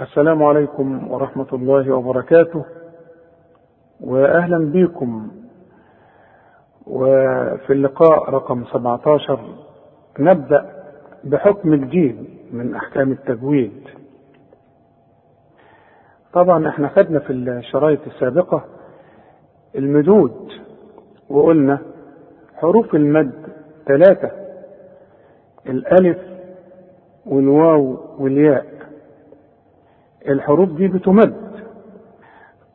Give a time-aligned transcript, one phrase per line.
[0.00, 2.64] السلام عليكم ورحمة الله وبركاته.
[4.00, 5.30] وأهلا بكم.
[6.86, 9.40] وفي اللقاء رقم 17
[10.18, 10.70] نبدأ
[11.24, 13.88] بحكم جديد من أحكام التجويد.
[16.32, 18.64] طبعا إحنا خدنا في الشرايط السابقة
[19.76, 20.52] المدود
[21.28, 21.78] وقلنا
[22.56, 23.32] حروف المد
[23.86, 24.30] ثلاثة
[25.66, 26.18] الألف
[27.26, 28.77] والواو والياء.
[30.28, 31.48] الحروف دي بتمد.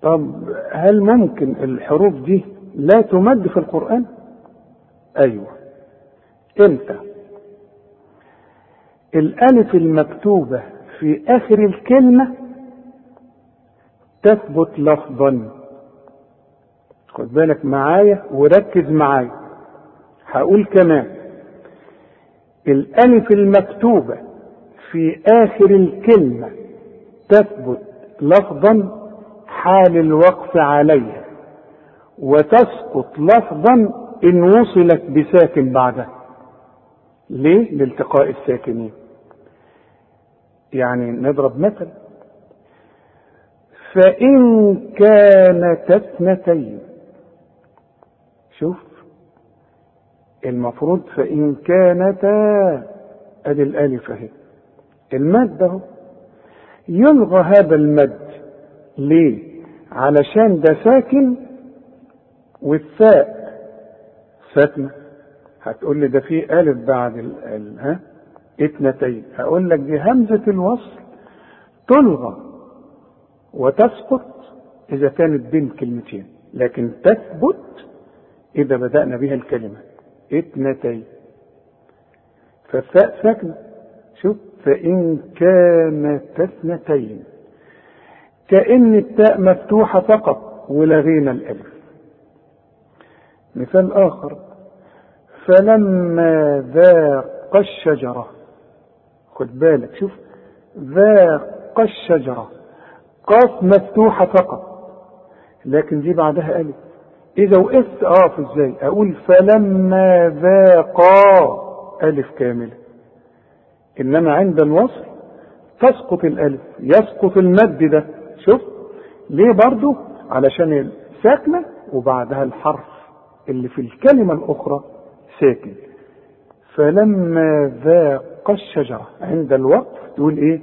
[0.01, 2.45] طب هل ممكن الحروف دي
[2.75, 4.05] لا تمد في القرآن؟
[5.17, 5.47] أيوة.
[6.59, 6.97] إمتى؟
[9.15, 10.63] الألف المكتوبة
[10.99, 12.35] في آخر الكلمة
[14.23, 15.51] تثبت لفظا.
[17.07, 19.31] خد بالك معايا وركز معايا.
[20.25, 21.07] هقول كمان.
[22.67, 24.17] الألف المكتوبة
[24.91, 26.49] في آخر الكلمة
[27.33, 27.79] تثبت
[28.21, 28.99] لفظا
[29.47, 31.23] حال الوقف عليها
[32.19, 33.73] وتسقط لفظا
[34.23, 36.09] إن وصلت بساكن بعدها.
[37.29, 38.91] ليه؟ لالتقاء الساكنين.
[40.73, 41.87] يعني نضرب مثل.
[43.93, 46.79] فإن كانت اثنتين
[48.59, 48.77] شوف
[50.45, 52.33] المفروض فإن كانتا
[53.45, 54.29] أدي الألف أهي.
[55.13, 55.79] المد أهو.
[56.87, 58.19] يلغى هذا المد
[58.97, 59.53] ليه؟
[59.91, 61.35] علشان ده ساكن
[62.61, 63.43] والثاء
[64.55, 64.91] ساكنة.
[65.61, 67.99] هتقول لي ده في ألف بعد ال ها؟
[68.61, 69.23] اثنتين.
[69.35, 70.91] هقول لك دي همزة الوصل
[71.87, 72.37] تلغى
[73.53, 74.25] وتسقط
[74.91, 77.85] إذا كانت بين كلمتين لكن تثبت
[78.55, 79.77] إذا بدأنا بها الكلمة.
[80.33, 81.03] اثنتين.
[82.69, 83.55] فالثاء ساكنة.
[84.23, 87.23] شوف فإن كانت اثنتين
[88.47, 91.73] كأن التاء مفتوحة فقط ولغينا الألف
[93.55, 94.37] مثال آخر
[95.45, 98.27] فلما ذاق الشجرة
[99.35, 100.11] خد بالك شوف
[100.79, 102.49] ذاق الشجرة
[103.27, 104.73] قاف مفتوحة فقط
[105.65, 106.75] لكن دي بعدها ألف
[107.37, 111.63] إذا وقفت أقف إزاي؟ أقول فلما ذاقا
[112.03, 112.73] ألف كاملة
[114.01, 115.03] إنما عند الوصل
[115.79, 118.05] تسقط الألف يسقط المد ده.
[118.45, 118.61] شوف
[119.29, 119.95] ليه برضو
[120.29, 120.91] علشان
[121.23, 122.85] ساكنة وبعدها الحرف
[123.49, 124.83] اللي في الكلمة الأخرى
[125.39, 125.73] ساكن.
[126.75, 130.61] فلما ذاق الشجرة عند الوقف تقول إيه؟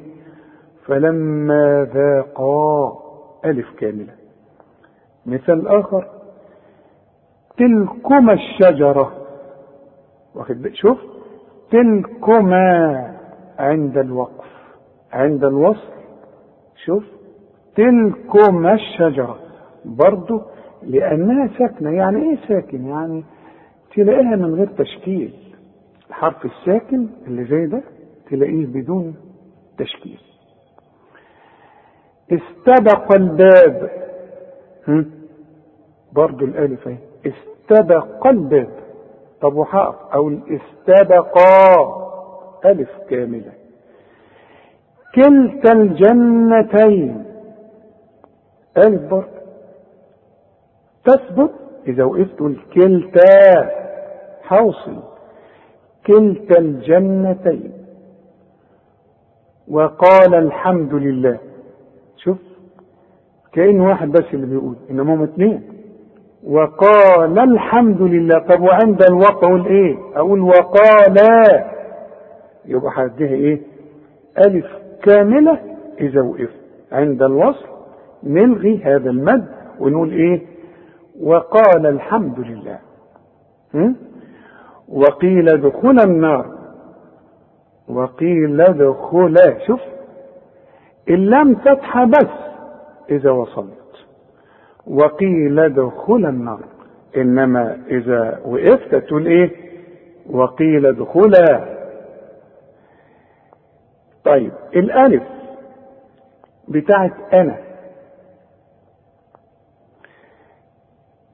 [0.86, 2.92] فلما ذاقا
[3.44, 4.12] ألف كاملة.
[5.26, 6.08] مثال آخر
[7.56, 9.12] تلكما الشجرة.
[10.34, 10.98] واخد شوف
[11.70, 13.19] تلكما
[13.60, 14.46] عند الوقف
[15.12, 15.92] عند الوصل.
[16.84, 17.04] شوف
[17.76, 19.38] تلكما الشجرة.
[19.84, 20.40] برضو
[20.82, 21.90] لأنها ساكنة.
[21.90, 23.24] يعني إيه ساكن؟ يعني
[23.94, 25.34] تلاقيها من غير تشكيل.
[26.08, 27.82] الحرف الساكن اللي زي ده
[28.30, 29.14] تلاقيه بدون
[29.78, 30.20] تشكيل.
[32.32, 33.90] استبق الباب.
[36.12, 36.96] برضو الألف أهي.
[37.26, 38.70] استبق الباب.
[39.40, 40.14] طب وحقف.
[40.14, 42.09] أو استبقا
[42.66, 43.52] ألف كاملة.
[45.14, 47.24] كلتا الجنتين.
[48.78, 49.40] ألف برضو
[51.04, 51.50] تثبت
[51.86, 53.70] إذا وقفت الكلتا
[54.42, 55.02] حوصل.
[56.06, 57.72] كلتا الجنتين.
[59.68, 61.38] وقال الحمد لله.
[62.16, 62.38] شوف
[63.52, 65.62] كأن واحد بس اللي بيقول إنما هم اثنين
[66.44, 68.38] وقال الحمد لله.
[68.38, 71.16] طب وعند الوقع أقول إيه؟ أقول وقال
[72.64, 73.60] يبقى هديها إيه؟
[74.46, 74.66] ألف
[75.02, 75.58] كاملة
[76.00, 76.60] إذا وقفت
[76.92, 77.66] عند الوصل
[78.22, 79.48] نلغي هذا المد
[79.80, 80.40] ونقول إيه؟
[81.22, 82.78] وقال الحمد لله?
[84.88, 86.46] وقيل ادخل النار.
[87.88, 89.34] وقيل ادخل
[89.66, 89.80] شوف
[91.08, 92.28] اللام فتحة بس
[93.10, 94.06] إذا وصلت.
[94.86, 96.60] وقيل ادخل النار.
[97.16, 99.50] إنما إذا وقفت تقول إيه؟
[100.30, 101.79] وقيل ادخلا.
[104.24, 105.22] طيب الألف
[106.68, 107.58] بتاعت أنا.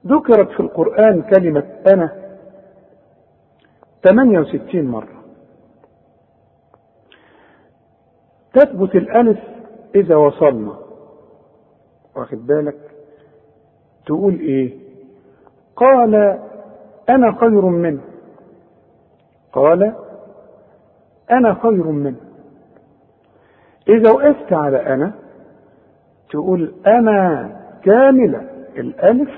[0.07, 2.37] ذكرت في القرآن كلمة أنا
[4.05, 5.25] 68 مرة.
[8.55, 9.39] تثبت الألف
[9.95, 10.79] إذا وصلنا.
[12.17, 12.79] واخد بالك؟
[14.07, 14.79] تقول إيه؟
[15.77, 16.15] قال
[17.09, 18.01] أنا خير منه.
[19.53, 19.95] قال
[21.31, 22.26] أنا خير منه.
[23.89, 25.13] إذا وقفت على أنا
[26.31, 27.51] تقول أنا
[27.85, 28.43] كاملة
[28.79, 29.31] الألف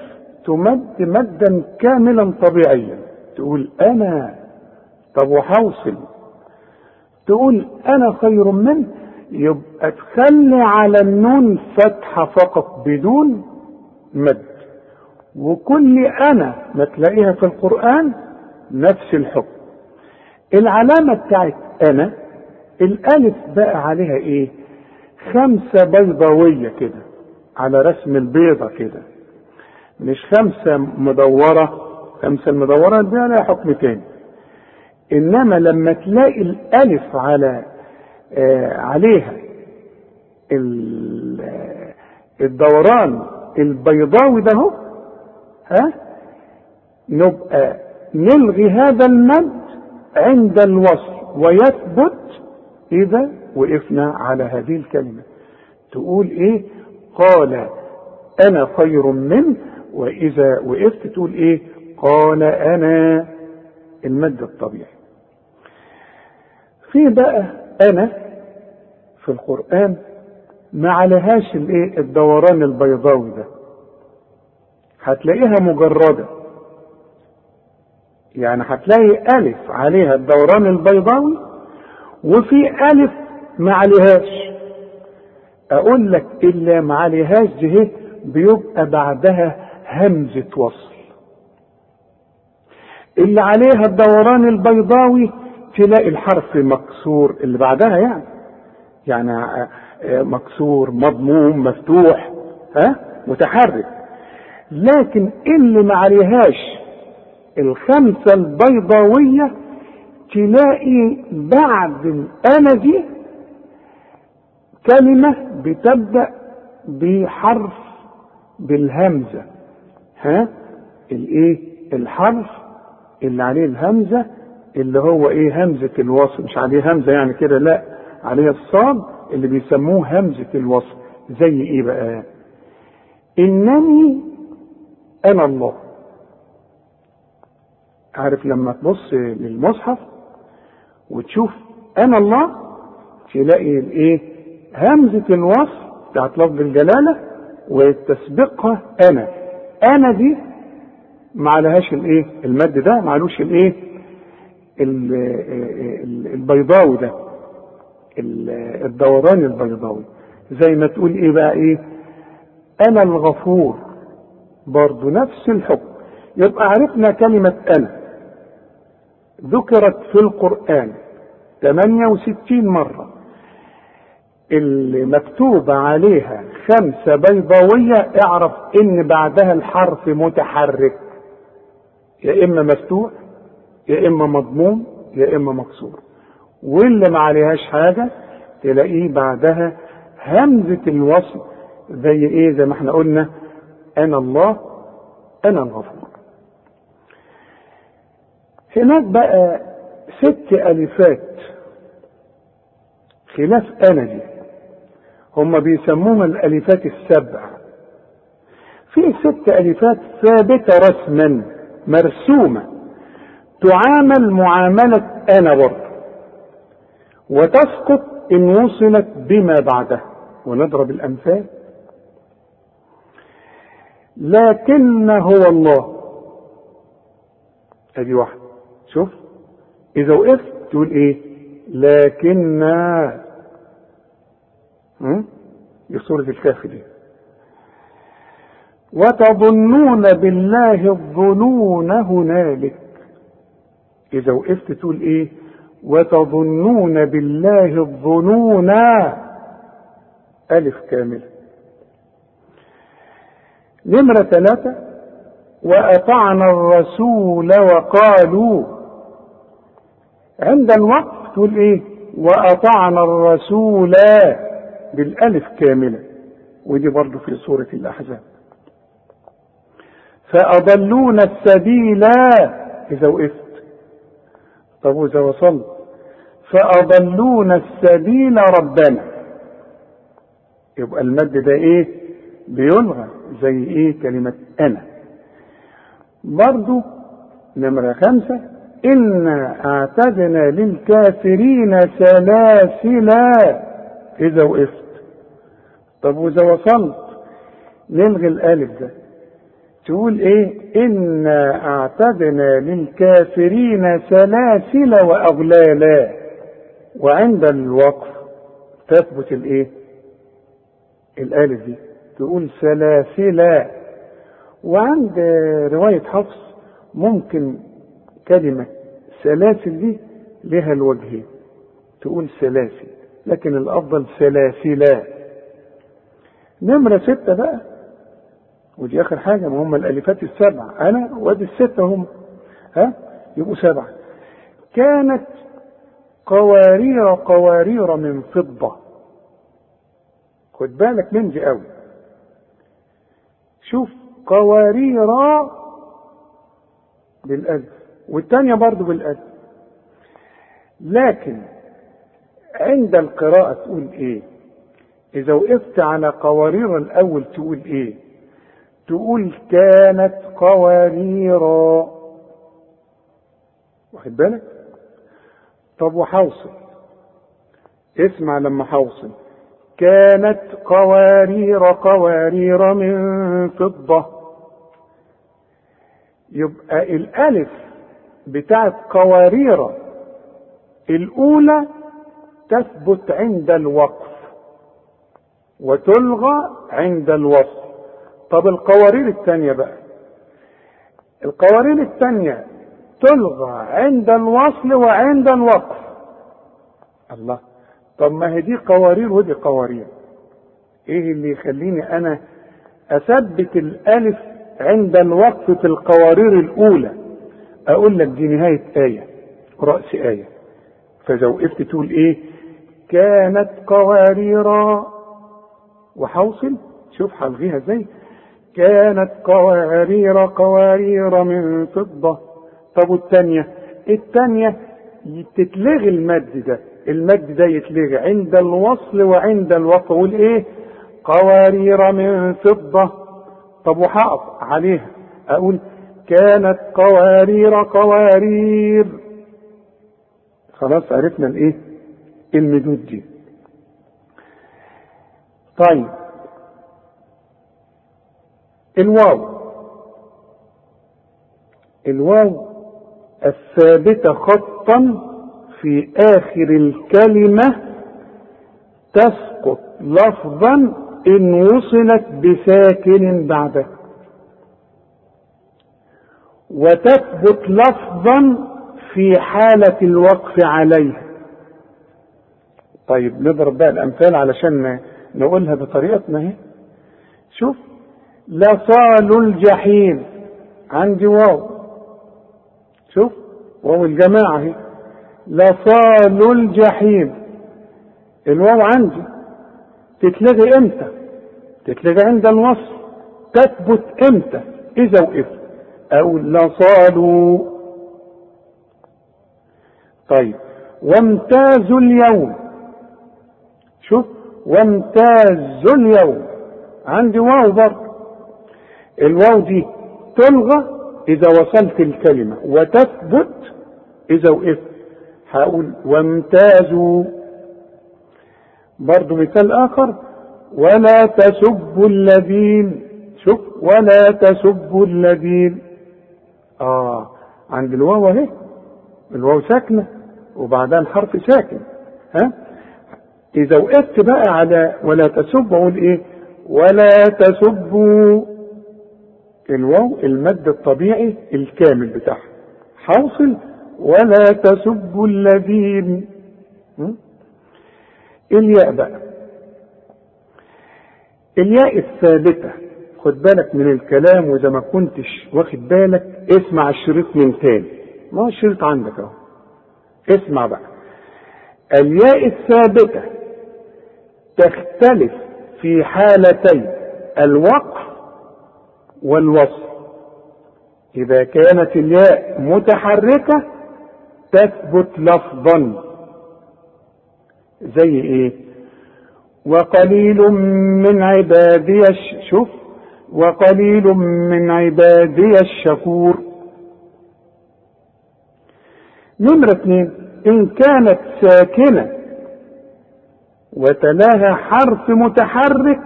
[0.45, 2.99] تمد مدا كاملا طبيعيا.
[3.37, 4.35] تقول أنا
[5.15, 5.95] طب وحوصل؟
[7.27, 8.87] تقول أنا خير منه
[9.31, 13.43] يبقى تخلي على النون فتحة فقط بدون
[14.15, 14.43] مد.
[15.37, 18.13] وكل أنا ما تلاقيها في القرآن
[18.71, 19.59] نفس الحكم.
[20.55, 21.55] العلامة بتاعت
[21.91, 22.13] أنا
[22.81, 24.49] الألف بقى عليها إيه؟
[25.33, 27.03] خمسة بيضاوية كده
[27.57, 29.03] على رسم البيضة كده.
[30.01, 31.89] مش خمسة مدورة.
[32.23, 34.01] خمسة المدورة دي لها حكم تاني.
[35.13, 37.65] إنما لما تلاقي الألف على
[38.33, 39.33] آه عليها
[42.41, 43.23] الدوران
[43.59, 44.71] البيضاوي ده
[45.71, 45.93] ها؟
[47.09, 47.77] نبقى
[48.15, 49.53] نلغي هذا المد
[50.17, 52.08] عند الوصل ويثبت
[52.93, 55.23] إذا وقفنا على هذه الكلمة.
[55.93, 56.65] تقول إيه؟
[57.15, 57.69] قال
[58.49, 59.57] أنا خير منه
[59.93, 61.61] وإذا وقفت تقول إيه؟
[61.97, 63.27] قال أنا
[64.05, 64.91] المد الطبيعي.
[66.93, 67.45] في بقى
[67.91, 68.13] أنا
[69.25, 69.97] في القرآن
[70.73, 73.45] ما عليهاش الإيه؟ الدوران البيضاوي ده.
[75.03, 76.25] هتلاقيها مجردة.
[78.35, 81.39] يعني هتلاقي ألف عليها الدوران البيضاوي
[82.25, 83.11] وفي ألف
[83.59, 84.29] ما عليهاش.
[85.71, 87.89] أقول لك إلا ما عليهاش دي
[88.25, 89.57] بيبقى بعدها
[89.89, 90.89] همزة وصل.
[93.19, 95.31] اللي عليها الدوران البيضاوي
[95.77, 98.23] تلاقي الحرف مكسور اللي بعدها يعني.
[99.07, 99.33] يعني
[100.05, 102.31] مكسور مضموم مفتوح
[102.77, 103.87] ها؟ متحرك.
[104.73, 106.79] لكن اللي ما عليهاش
[107.59, 109.53] الخمسة البيضاوية
[110.35, 113.05] تلاقي بعد الأنا دي
[114.91, 116.29] كلمة بتبدأ
[116.89, 117.73] بحرف
[118.59, 119.45] بالهمزة.
[120.21, 120.49] ها؟
[121.13, 122.47] الإيه؟ الحرف
[123.23, 124.27] اللي عليه الهمزة
[124.77, 127.83] اللي هو إيه؟ همزة الوصل مش عليه همزة يعني كده لا.
[128.25, 129.03] عليه الصاد
[129.33, 130.97] اللي بيسموه همزة الوصل
[131.41, 132.23] زي إيه بقى؟
[133.39, 134.21] إنني
[135.27, 135.75] أنا الله.
[138.15, 139.99] عارف لما تبص للمصحف
[141.11, 141.51] وتشوف
[141.99, 142.51] أنا الله
[143.35, 144.21] تلاقي الايه
[144.75, 147.17] همزة الوصل بتاعت لفظ الجلالة
[147.71, 149.29] وتسبقها أنا.
[149.85, 150.37] أنا دي
[151.35, 153.73] ما عليهاش الإيه؟ المد ده ما علوش الإيه؟
[156.35, 157.13] البيضاوي ده
[158.87, 160.03] الدوران البيضاوي.
[160.51, 161.79] زي ما تقول إيه بقى؟ إيه؟
[162.89, 163.77] أنا الغفور
[164.67, 165.89] برضو نفس الحكم.
[166.37, 167.98] يبقى عرفنا كلمة أنا.
[169.45, 170.93] ذكرت في القرآن
[171.63, 173.09] 68 مرة.
[174.53, 178.53] اللي مكتوب عليها خمسة بيضاوية اعرف
[178.83, 180.99] إن بعدها الحرف متحرك.
[182.25, 183.11] يا إما مفتوح
[183.89, 186.01] يا إما مضموم يا إما مكسور.
[186.63, 188.11] واللي ما عليهاش حاجة
[188.63, 189.77] تلاقيه بعدها
[190.27, 191.41] همزة الوصل
[191.91, 193.29] زي إيه؟ زي ما إحنا قلنا
[193.99, 194.57] أنا الله
[195.45, 195.98] أنا الغفور.
[198.77, 199.61] هناك بقى
[200.23, 201.29] ست ألفات
[203.37, 204.21] خلاف أنا دي
[205.37, 207.51] هم بيسموها الألفات السبع.
[208.95, 211.43] في ست ألفات ثابتة رسما
[211.87, 212.67] مرسومة
[213.61, 215.89] تعامل معاملة أنا برضه.
[217.31, 218.03] وتسقط
[218.33, 220.05] إن وصلت بما بعدها
[220.47, 221.45] ونضرب الأمثال.
[224.17, 225.95] لكن هو الله.
[227.97, 228.48] أدي واحدة
[228.93, 229.09] شوف.
[229.97, 231.17] إذا وقفت تقول إيه؟
[231.69, 232.59] لكن
[235.91, 236.83] دي سورة الكهف دي.
[238.93, 242.77] وتظنون بالله الظنون هنالك.
[244.13, 245.29] إذا وقفت تقول إيه؟
[245.85, 248.71] وتظنون بالله الظنون.
[250.53, 251.27] ألف كاملة
[253.87, 254.89] نمرة ثلاثة.
[255.63, 258.78] وأطعنا الرسول وقالوا
[260.41, 261.83] عند الوقف تقول إيه؟
[262.17, 263.93] وأطعنا الرسول
[264.95, 265.99] بالألف كاملة.
[266.67, 268.21] ودي برضو في سورة الأحزاب.
[270.33, 272.05] فأضلون السبيل
[272.91, 273.65] إذا وقفت.
[274.83, 275.67] طب وإذا وصلت؟
[276.51, 279.05] فأضلون السبيل ربنا.
[280.79, 281.89] يبقى المد ده إيه؟
[282.49, 283.07] بيلغى
[283.43, 284.83] زي إيه كلمة أنا.
[286.25, 286.83] برضو
[287.57, 288.41] نمرة خمسة.
[288.85, 293.09] إنا أعتدنا للكافرين سلاسل
[294.21, 294.85] إذا وقفت
[296.03, 296.97] طب وإذا وصلت
[297.91, 298.91] نلغي الألف ده.
[299.87, 300.55] تقول إيه؟
[300.87, 306.11] إنا أعتدنا للكافرين سلاسل وأغلالا.
[307.01, 308.09] وعند الوقف
[308.89, 309.67] تثبت الإيه؟
[311.19, 311.75] الألف دي.
[312.19, 313.65] تقول سلاسل.
[314.65, 315.19] وعند
[315.73, 316.55] رواية حفص
[316.95, 317.55] ممكن
[318.29, 318.67] كلمة
[319.23, 319.99] سلاسل دي
[320.45, 321.27] لها الوجهين
[322.01, 322.89] تقول سلاسل
[323.27, 325.03] لكن الأفضل سلاسلا.
[326.63, 327.61] نمرة ستة بقى.
[328.79, 330.89] ودي آخر حاجة ما هم الألفات السبع.
[330.89, 332.07] أنا وادي الستة هم.
[332.77, 332.93] ها؟
[333.37, 333.89] يبقوا سبعة.
[334.75, 335.27] كانت
[336.27, 338.77] قوارير قوارير من فضة.
[340.53, 341.67] خد بالك من دي قوي.
[343.63, 343.91] شوف
[344.27, 345.07] قوارير
[347.25, 347.79] بالألف.
[348.09, 349.19] والتانية برضو بالألف
[350.81, 351.43] لكن
[352.55, 354.23] عند القراءة تقول إيه؟
[355.15, 357.95] إذا وقفت على قوارير الأول تقول إيه؟
[358.89, 361.89] تقول كانت قواريرا
[363.93, 364.43] واخد بالك؟
[365.79, 366.51] طب وحوصل؟
[367.99, 369.11] اسمع لما حوصل.
[369.79, 374.07] كانت قوارير قوارير من فضة.
[376.33, 377.49] يبقى الألف
[378.33, 379.69] بتاعت قوارير
[380.91, 381.67] الأولى
[382.51, 384.09] تثبت عند الوقف
[385.61, 387.69] وتلغى عند الوصل
[388.31, 389.77] طب القوارير الثانية بقى.
[391.25, 392.47] القوارير الثانية
[393.01, 395.77] تلغى عند الوصل وعند الوقف.
[397.13, 397.39] الله.
[397.99, 399.87] طب ما هي دي قوارير ودي قوارير.
[400.89, 402.19] إيه اللي يخليني أنا
[402.91, 404.19] أثبت الألف
[404.61, 406.93] عند الوقف في القوارير الأولى؟
[407.69, 409.05] أقول لك دي نهاية آية
[409.61, 410.25] رأس آية.
[411.07, 412.17] فاذا وقفت تقول إيه؟
[412.89, 414.87] كانت قواريرا
[415.97, 416.57] وحوصل؟
[416.99, 417.87] شوف هلغيها إزاي.
[418.57, 422.19] كانت قوارير قوارير من فضة.
[422.77, 423.49] طب والتانية؟
[423.89, 424.57] التانية
[425.37, 426.61] تتلغي المد ده.
[426.89, 430.45] المد ده يتلغي عند الوصل وعند الوقف أقول إيه؟
[431.05, 432.93] قوارير من فضة.
[433.65, 434.87] طب وهقف عليها.
[435.29, 435.61] أقول
[436.09, 438.87] كانت قوارير قوارير.
[440.53, 441.59] خلاص عرفنا الإيه؟
[442.35, 442.87] المدود.
[442.87, 443.05] دي
[445.57, 445.89] طيب.
[448.79, 449.39] الواو.
[451.87, 452.49] الواو
[453.27, 455.05] الثابتة خطا
[455.61, 457.57] في آخر الكلمة
[458.95, 460.55] تسقط لفظا
[461.07, 463.67] إن وصلت بساكن بعده
[466.51, 468.49] وتثبت لفظا
[468.95, 471.03] في حالة الوقف عليه.
[472.89, 474.81] طيب نضرب بقى الأمثال علشان
[475.15, 476.33] نقولها بطريقتنا اهي
[477.39, 477.57] شوف
[478.29, 480.05] لصال الجحيم.
[480.71, 481.49] عندي واو.
[482.95, 483.13] شوف
[483.63, 484.55] واو الجماعة اهي
[485.27, 487.15] لصال الجحيم.
[488.27, 489.03] الواو عندي.
[490.01, 490.87] تتلغي إمتى؟
[491.65, 492.73] تتلغي عند الوصف.
[493.35, 494.41] تثبت إمتى؟
[494.79, 495.38] إذا وقفت.
[495.93, 497.39] أو لصالوا.
[500.09, 500.35] طيب
[500.83, 502.35] وامتازوا اليوم.
[503.83, 504.07] شوف
[504.47, 506.27] وامتازوا اليوم.
[506.87, 507.89] عندي واو برضه.
[509.03, 509.67] الواو دي
[510.17, 510.65] تلغى
[511.09, 513.35] إذا وصلت الكلمة وتثبت
[514.11, 514.63] إذا وقفت.
[515.31, 517.05] هقول وامتازوا.
[518.79, 519.95] برضه مثال آخر.
[520.55, 522.83] ولا تسبوا الذين
[523.25, 525.68] شوف ولا تسبوا الذين.
[526.61, 527.11] آه
[527.51, 528.29] عند الواو أهي.
[529.15, 529.87] الواو ساكنة
[530.37, 531.59] وبعدها الحرف ساكن
[532.15, 532.33] ها؟
[533.37, 536.01] إذا وقفت بقى على ولا تسبوا أقول إيه؟
[536.47, 538.25] ولا تسبوا
[539.51, 542.23] الواو المد الطبيعي الكامل بتاعها.
[542.77, 543.37] حوصل
[543.79, 546.09] ولا تسبوا الذين.
[548.33, 549.01] الياء بقى.
[551.39, 552.51] الياء الثابتة.
[553.05, 557.69] خد بالك من الكلام وإذا ما كنتش واخد بالك اسمع الشريط من تاني.
[558.13, 559.11] ما هو الشريط عندك أهو.
[560.11, 560.61] اسمع بقى.
[561.81, 563.03] الياء الثابتة
[564.37, 565.13] تختلف
[565.61, 566.75] في حالتي
[567.19, 567.89] الوقف
[569.03, 569.69] والوصل
[570.97, 573.43] إذا كانت الياء متحركة
[574.33, 575.83] تثبت لفظا.
[577.63, 578.33] زي إيه؟
[579.47, 580.19] وقليل
[580.83, 581.83] من عبادي
[582.31, 582.49] شوف
[583.13, 583.85] وقليل
[584.31, 586.19] من عبادي الشكور.
[589.21, 589.91] نمرة اثنين
[590.27, 591.93] إن كانت ساكنة
[593.53, 595.81] وتلاها حرف متحرك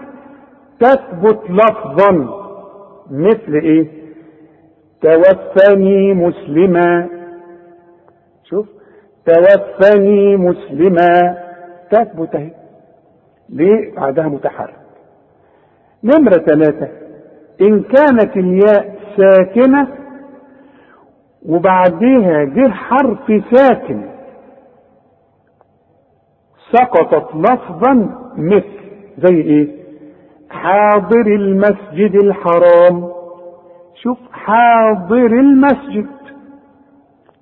[0.81, 2.43] تثبت لفظا.
[3.11, 3.89] مثل إيه؟
[5.01, 7.09] توفني مسلما.
[8.45, 8.67] شوف
[9.27, 11.39] توفني مسلما.
[11.91, 12.51] تثبت أهي.
[13.49, 14.77] ليه؟ بعدها متحرك.
[16.05, 17.02] نمرة ثلاثة
[17.63, 19.89] إن كانت الياء ساكنة
[21.49, 24.03] وبعديها جه حرف ساكن.
[26.73, 27.95] سقطت لفظا
[28.37, 28.83] مثل
[29.19, 29.83] زي إيه؟
[30.51, 33.09] حاضر المسجد الحرام.
[34.03, 36.07] شوف حاضر المسجد.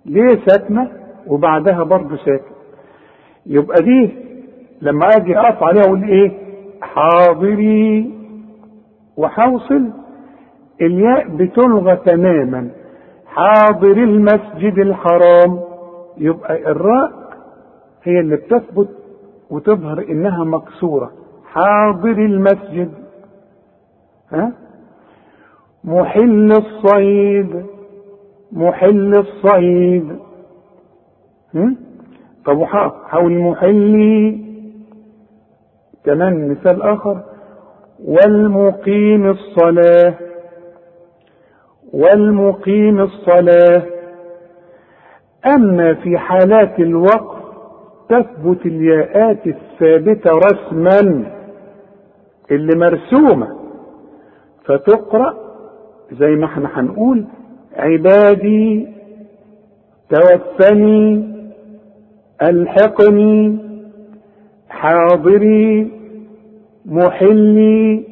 [0.07, 0.91] ليه ساكنة؟
[1.27, 2.55] وبعدها برضه ساكن.
[3.47, 4.11] يبقى دي
[4.83, 6.33] لما أجي أقف عليها أقول إيه؟
[6.83, 8.11] حاضري.
[9.17, 9.91] وحوصل.
[10.81, 12.71] الياء بتلغى تماما.
[13.27, 15.61] حاضر المسجد الحرام.
[16.19, 17.13] يبقى الراء
[18.03, 18.89] هي اللي بتثبت
[19.51, 21.11] وتظهر إنها مكسورة.
[21.45, 22.91] حاضر المسجد.
[24.33, 24.53] ها؟
[25.85, 27.67] محل الصيد.
[28.53, 30.19] محل الصيد.
[31.55, 31.77] هم؟
[32.47, 32.65] طب
[33.05, 34.45] حول محلي.
[36.05, 37.23] كمان مثال آخر.
[38.05, 40.30] والمقيم الصلاة.
[41.93, 43.83] والمقيم الصلاة.
[45.47, 47.41] أما في حالات الوقف
[48.09, 51.25] تثبت الياءات الثابتة رسما
[52.51, 53.49] اللي مرسومة
[54.65, 55.35] فتقرأ
[56.13, 57.25] زي ما إحنا هنقول
[57.77, 58.89] عبادي
[60.11, 61.31] توفني
[62.43, 63.59] ألحقني
[64.69, 65.91] حاضري
[66.87, 68.05] محلي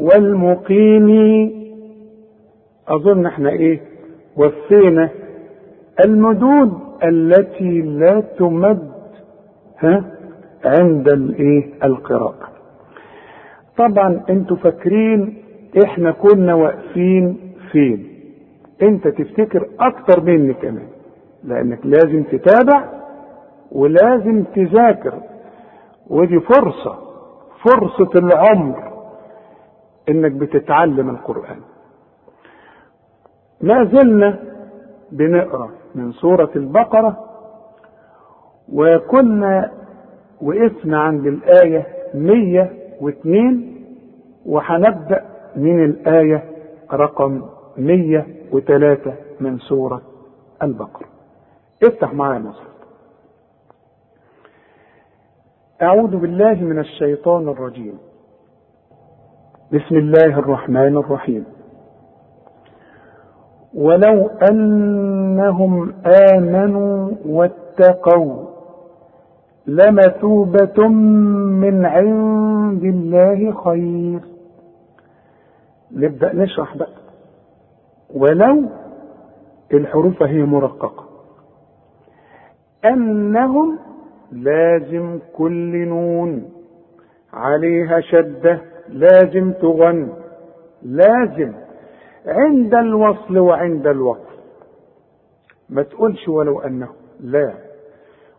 [0.00, 1.08] والمقيم
[2.88, 3.80] أظن إحنا إيه؟
[4.36, 5.10] وفينا
[6.04, 8.92] المدود التي لا تمد
[9.78, 10.04] ها؟
[10.64, 12.48] عند الإيه؟ القراءة.
[13.76, 15.42] طبعا أنتوا فاكرين
[15.84, 17.36] إحنا كنا واقفين
[17.72, 18.08] فين؟
[18.82, 20.86] أنت تفتكر أكتر مني كمان
[21.44, 22.84] لأنك لازم تتابع
[23.72, 25.14] ولازم تذاكر.
[26.10, 26.98] ودي فرصة
[27.64, 28.92] فرصة العمر
[30.08, 31.60] إنك بتتعلم القرآن.
[33.64, 34.38] ما زلنا
[35.12, 37.24] بنقرأ من سورة البقرة
[38.72, 39.70] وكنا
[40.42, 43.84] وقفنا عند الآية 102
[44.46, 45.24] وهنبدأ
[45.56, 46.50] من الآية
[46.92, 47.42] رقم
[47.76, 50.02] 103 من سورة
[50.62, 51.06] البقرة.
[51.84, 52.64] افتح معايا مصر.
[55.82, 57.98] أعوذ بالله من الشيطان الرجيم.
[59.72, 61.44] بسم الله الرحمن الرحيم.
[63.74, 68.44] ولو أنهم آمنوا واتقوا
[69.66, 74.20] لمثوبة من عند الله خير.
[75.92, 76.88] نبدأ نشرح بقى.
[78.14, 78.62] ولو
[79.74, 81.04] الحروف هي مرققة.
[82.84, 83.78] أنهم
[84.32, 86.50] لازم كل نون
[87.32, 90.08] عليها شدة لازم تغن
[90.82, 91.52] لازم
[92.26, 94.34] عند الوصل وعند الوقف.
[95.68, 97.54] ما تقولش ولو أنهم لا.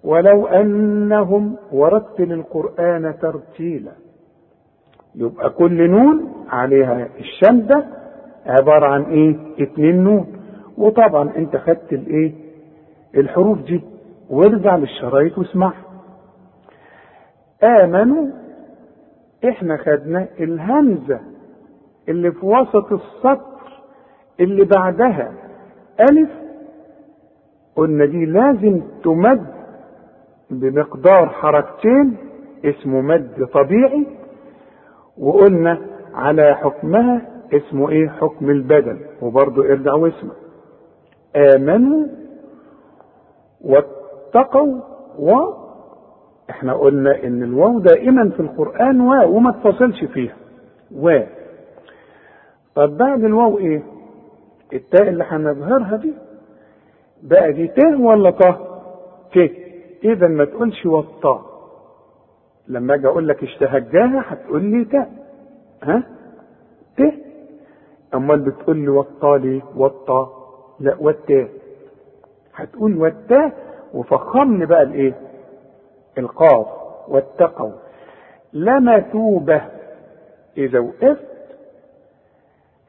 [0.03, 3.91] ولو أنهم ورتل القرآن ترتيلا.
[5.15, 7.85] يبقى كل نون عليها الشدة
[8.45, 10.27] عبارة عن إيه؟ اتنين نون.
[10.77, 12.33] وطبعا أنت خدت الإيه؟
[13.15, 13.81] الحروف دي.
[14.29, 15.85] وارجع للشرايط واسمعها.
[17.63, 18.27] آمنوا.
[19.49, 21.19] إحنا خدنا الهمزة
[22.09, 23.54] اللي في وسط السطر
[24.39, 25.31] اللي بعدها
[25.99, 26.29] ألف
[27.75, 29.45] قلنا دي لازم تمد
[30.49, 32.17] بمقدار حركتين
[32.65, 34.05] اسمه مد طبيعي
[35.17, 35.77] وقلنا
[36.13, 37.21] على حكمها
[37.53, 40.31] اسمه إيه؟ حكم البدل وبرضه ارجع واسمع.
[41.35, 42.07] آمنوا
[43.61, 44.81] واتقوا
[45.19, 45.31] و
[46.49, 50.35] إحنا قلنا إن الواو دائما في القرآن واو وما تفصلش فيها.
[50.95, 51.19] و.
[52.75, 53.83] طب بعد الواو إيه؟
[54.73, 56.13] التاء اللي هنظهرها دي.
[57.23, 58.43] بقى دي ت ولا ط
[59.33, 59.51] ت.
[60.03, 61.41] اذا ما تقولش والطاء
[62.67, 65.11] لما أجي أقول لك اشتهجاها هتقول لي تاء.
[65.83, 66.03] ها؟
[66.97, 67.01] ت.
[68.13, 70.45] أمال بتقول لي والطا ليه؟ والطا
[70.79, 71.49] لا والتاء
[72.55, 73.53] هتقول والتاء
[73.93, 75.13] وفخمني بقى الإيه؟
[76.17, 76.67] القاف.
[77.07, 77.71] واتقوا.
[78.53, 79.61] لمثوبة
[80.57, 81.34] إذا وقفت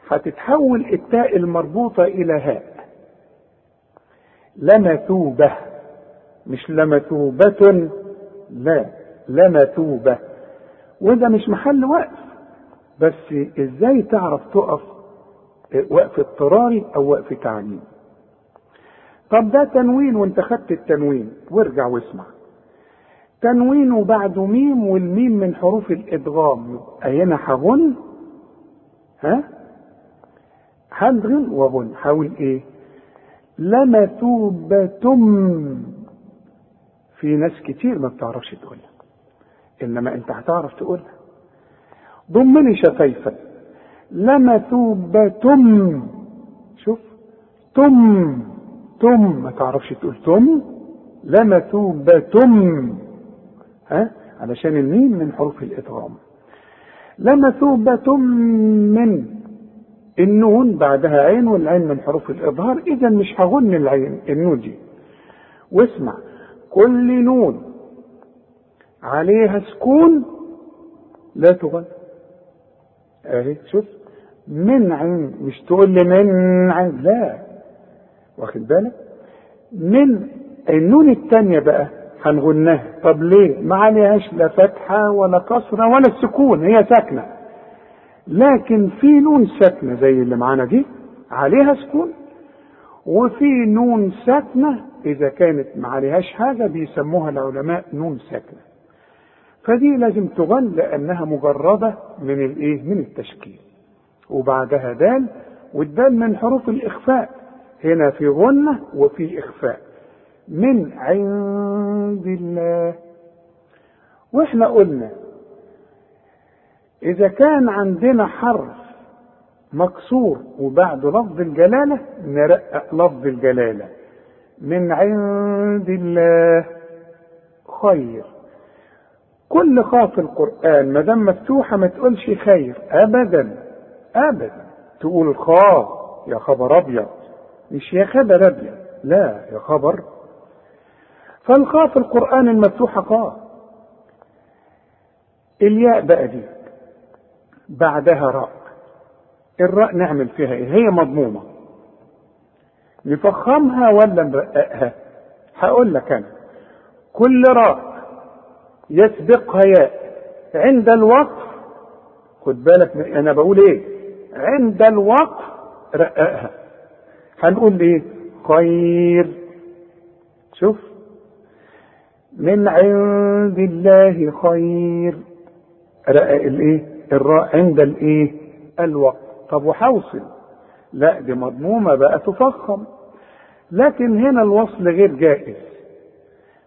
[0.09, 2.77] هتتحول التاء المربوطة إلى هاء.
[4.57, 5.53] لمثوبة
[6.47, 7.89] مش لمثوبة
[8.51, 8.87] لا
[9.29, 10.19] لمثوبة
[11.01, 12.11] وده مش محل وقف.
[13.01, 14.81] بس إزاي تعرف تقف
[15.91, 17.81] وقف اضطراري أو وقف تعليم
[19.31, 21.33] طب ده تنوين وانت خدت التنوين.
[21.51, 22.25] وارجع واسمع.
[23.43, 26.75] تنوين وبعده ميم والميم من حروف الإدغام.
[26.75, 27.95] يبقى هنا هغن؟
[29.21, 29.45] ها؟
[30.93, 32.61] هدغن وغن حاول إيه؟
[33.59, 35.21] لمثوبتم
[37.21, 38.91] في ناس كتير ما بتعرفش تقولها
[39.83, 41.13] إنما أنت هتعرف تقولها
[42.33, 43.35] ضمني شفايفك
[44.11, 46.03] لمثوبتم
[46.77, 46.99] شوف
[47.75, 48.43] تم
[49.01, 50.63] تم ما تعرفش تقول تم.
[51.25, 52.93] لمثوبتم
[53.89, 56.11] ها؟ علشان الميم من حروف الإدغام.
[57.19, 59.36] لمثوبة من
[60.19, 64.75] النون بعدها عين والعين من حروف الإظهار إذا مش هغن العين النون دي.
[65.73, 66.15] واسمع
[66.71, 67.63] كل نون
[69.03, 70.25] عليها سكون
[71.37, 71.85] لا تغن.
[73.27, 73.85] أهي شوف
[74.49, 77.39] من عين مش تقول لي من عين لا.
[78.39, 78.93] واخد بالك؟
[79.73, 80.29] من
[80.71, 81.87] النون التانية بقى
[82.23, 82.85] هنغنها.
[83.03, 87.36] طب ليه؟ ما عليهاش لا فتحة ولا كسرة ولا سكون هي ساكنة.
[88.29, 90.87] لكن في نون ساكنة زي اللي معانا دي
[91.31, 92.13] عليها سكون
[93.07, 98.59] وفي نون ساكنة إذا كانت ما عليهاش حاجة بيسموها العلماء نون ساكنة.
[99.65, 103.59] فدي لازم تغن لأنها مجردة من الإيه؟ من التشكيل.
[104.31, 105.27] وبعدها دال
[105.75, 107.31] والدال من حروف الإخفاء.
[107.85, 109.81] هنا في غنة وفي إخفاء.
[110.49, 112.95] من عند الله.
[114.33, 115.11] وإحنا قلنا
[117.03, 118.77] إذا كان عندنا حرف
[119.73, 123.89] مكسور وبعده لفظ الجلالة نرقق لفظ الجلالة.
[124.61, 126.65] من عند الله.
[127.83, 128.25] خير.
[129.49, 132.77] كل خاء في القرآن ما دام مفتوحة ما تقولش خير.
[132.91, 133.57] أبدا.
[134.17, 134.67] أبدا.
[135.01, 135.89] تقول خاء
[136.27, 137.07] يا خبر أبيض.
[137.71, 138.75] مش يا خبر أبيض.
[139.05, 140.03] لا يا خبر.
[141.45, 143.37] فالخاء في القرآن المفتوحة خاء
[145.63, 146.43] الياء بقى دي.
[147.69, 148.51] بعدها راء.
[149.61, 151.43] الراء نعمل فيها إيه؟ هي مضمومة.
[153.07, 154.93] نفخمها ولا نرققها؟
[155.57, 156.27] هقول لك أنا.
[157.13, 157.97] كل راء
[158.91, 160.07] يسبقها ياء.
[160.55, 161.47] عند الوقف
[162.41, 163.83] خد بالك أنا بقول إيه؟
[164.35, 165.45] عند الوقف
[165.95, 166.51] رققها.
[167.41, 168.03] هنقول إيه؟
[168.49, 169.33] خير.
[170.53, 170.77] شوف.
[172.39, 175.19] من عند الله خير.
[176.09, 178.33] رقق الإيه؟ الراء عند الإيه؟
[178.81, 179.17] الوقت.
[179.51, 180.23] طب وحوصل؟
[180.93, 182.85] لا دي مضمومة بقى تفخم.
[183.73, 185.57] لكن هنا الوصل غير جائز.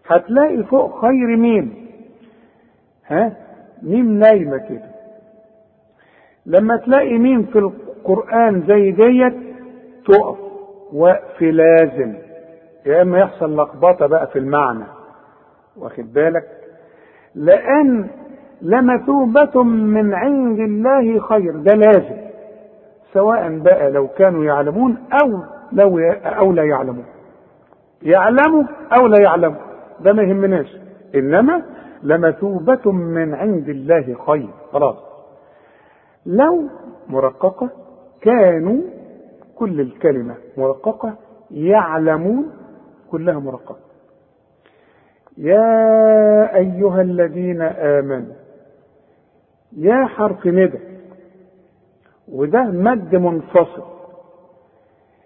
[0.06, 1.86] هتلاقي فوق خير ميم
[3.06, 3.36] ها؟
[3.82, 4.90] ميم نايمة كده.
[6.46, 9.34] لما تلاقي ميم في القرآن زي ديت
[10.06, 10.38] تقف
[10.92, 12.14] وقف لازم.
[12.86, 14.84] يا إما يحصل لخبطة بقى في المعنى.
[15.76, 16.44] واخد بالك؟
[17.34, 18.08] لأن
[18.62, 21.56] لمثوبة من عند الله خير.
[21.56, 22.16] ده لازم
[23.12, 25.42] سواء بقى لو كانوا يعلمون أو
[25.72, 27.04] لو أو لا يعلمون.
[28.02, 29.60] يعلموا أو لا يعلموا.
[30.00, 30.76] ده ما يهمناش.
[31.14, 31.62] إنما
[32.02, 34.48] لمثوبة من عند الله خير.
[34.72, 34.96] خلاص.
[36.26, 36.62] لو
[37.08, 37.68] مرققة
[38.22, 38.80] كانوا
[39.56, 41.14] كل الكلمة مرققة
[41.50, 42.50] يعلمون
[43.10, 43.76] كلها مرققة.
[45.38, 48.34] يا أيها الذين آمنوا
[49.76, 50.78] يا حرف ندى
[52.28, 53.82] وده مد منفصل.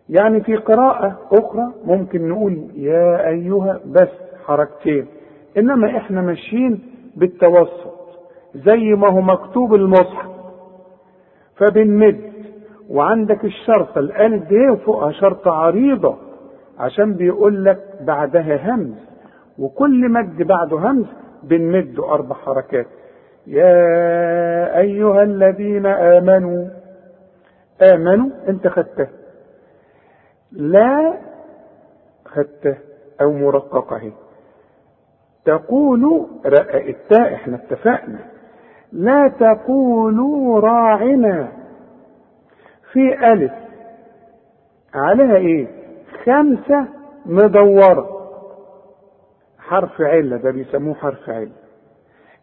[0.08, 4.08] يعني في قراءة أخرى ممكن نقول يا أيها بس
[4.46, 5.06] حركتين.
[5.58, 6.82] إنما إحنا ماشيين
[7.16, 7.94] بالتوسط
[8.54, 10.30] زي ما هو مكتوب المصحف.
[11.56, 12.20] فبنمد
[12.90, 16.16] وعندك الشرطة الألف دي وفوقها شرطة عريضة
[16.78, 18.94] عشان بيقول لك بعدها همز.
[19.58, 21.06] وكل مد بعده همز
[21.42, 22.86] بنمده أربع حركات.
[23.46, 26.68] يا أيها الذين آمنوا
[27.82, 29.08] آمنوا أنت خدته.
[30.52, 31.18] لا
[32.26, 32.76] خدته
[33.20, 33.96] أو مرققة.
[33.96, 34.12] هي
[35.44, 38.18] تقول رأى التاء إحنا اتفقنا.
[38.92, 41.52] لا تقولوا راعنا.
[42.92, 43.52] في ألف.
[44.94, 45.66] عليها إيه؟
[46.24, 46.86] خمسة
[47.26, 48.10] مدورة.
[49.58, 51.63] حرف علة ده بيسموه حرف علة.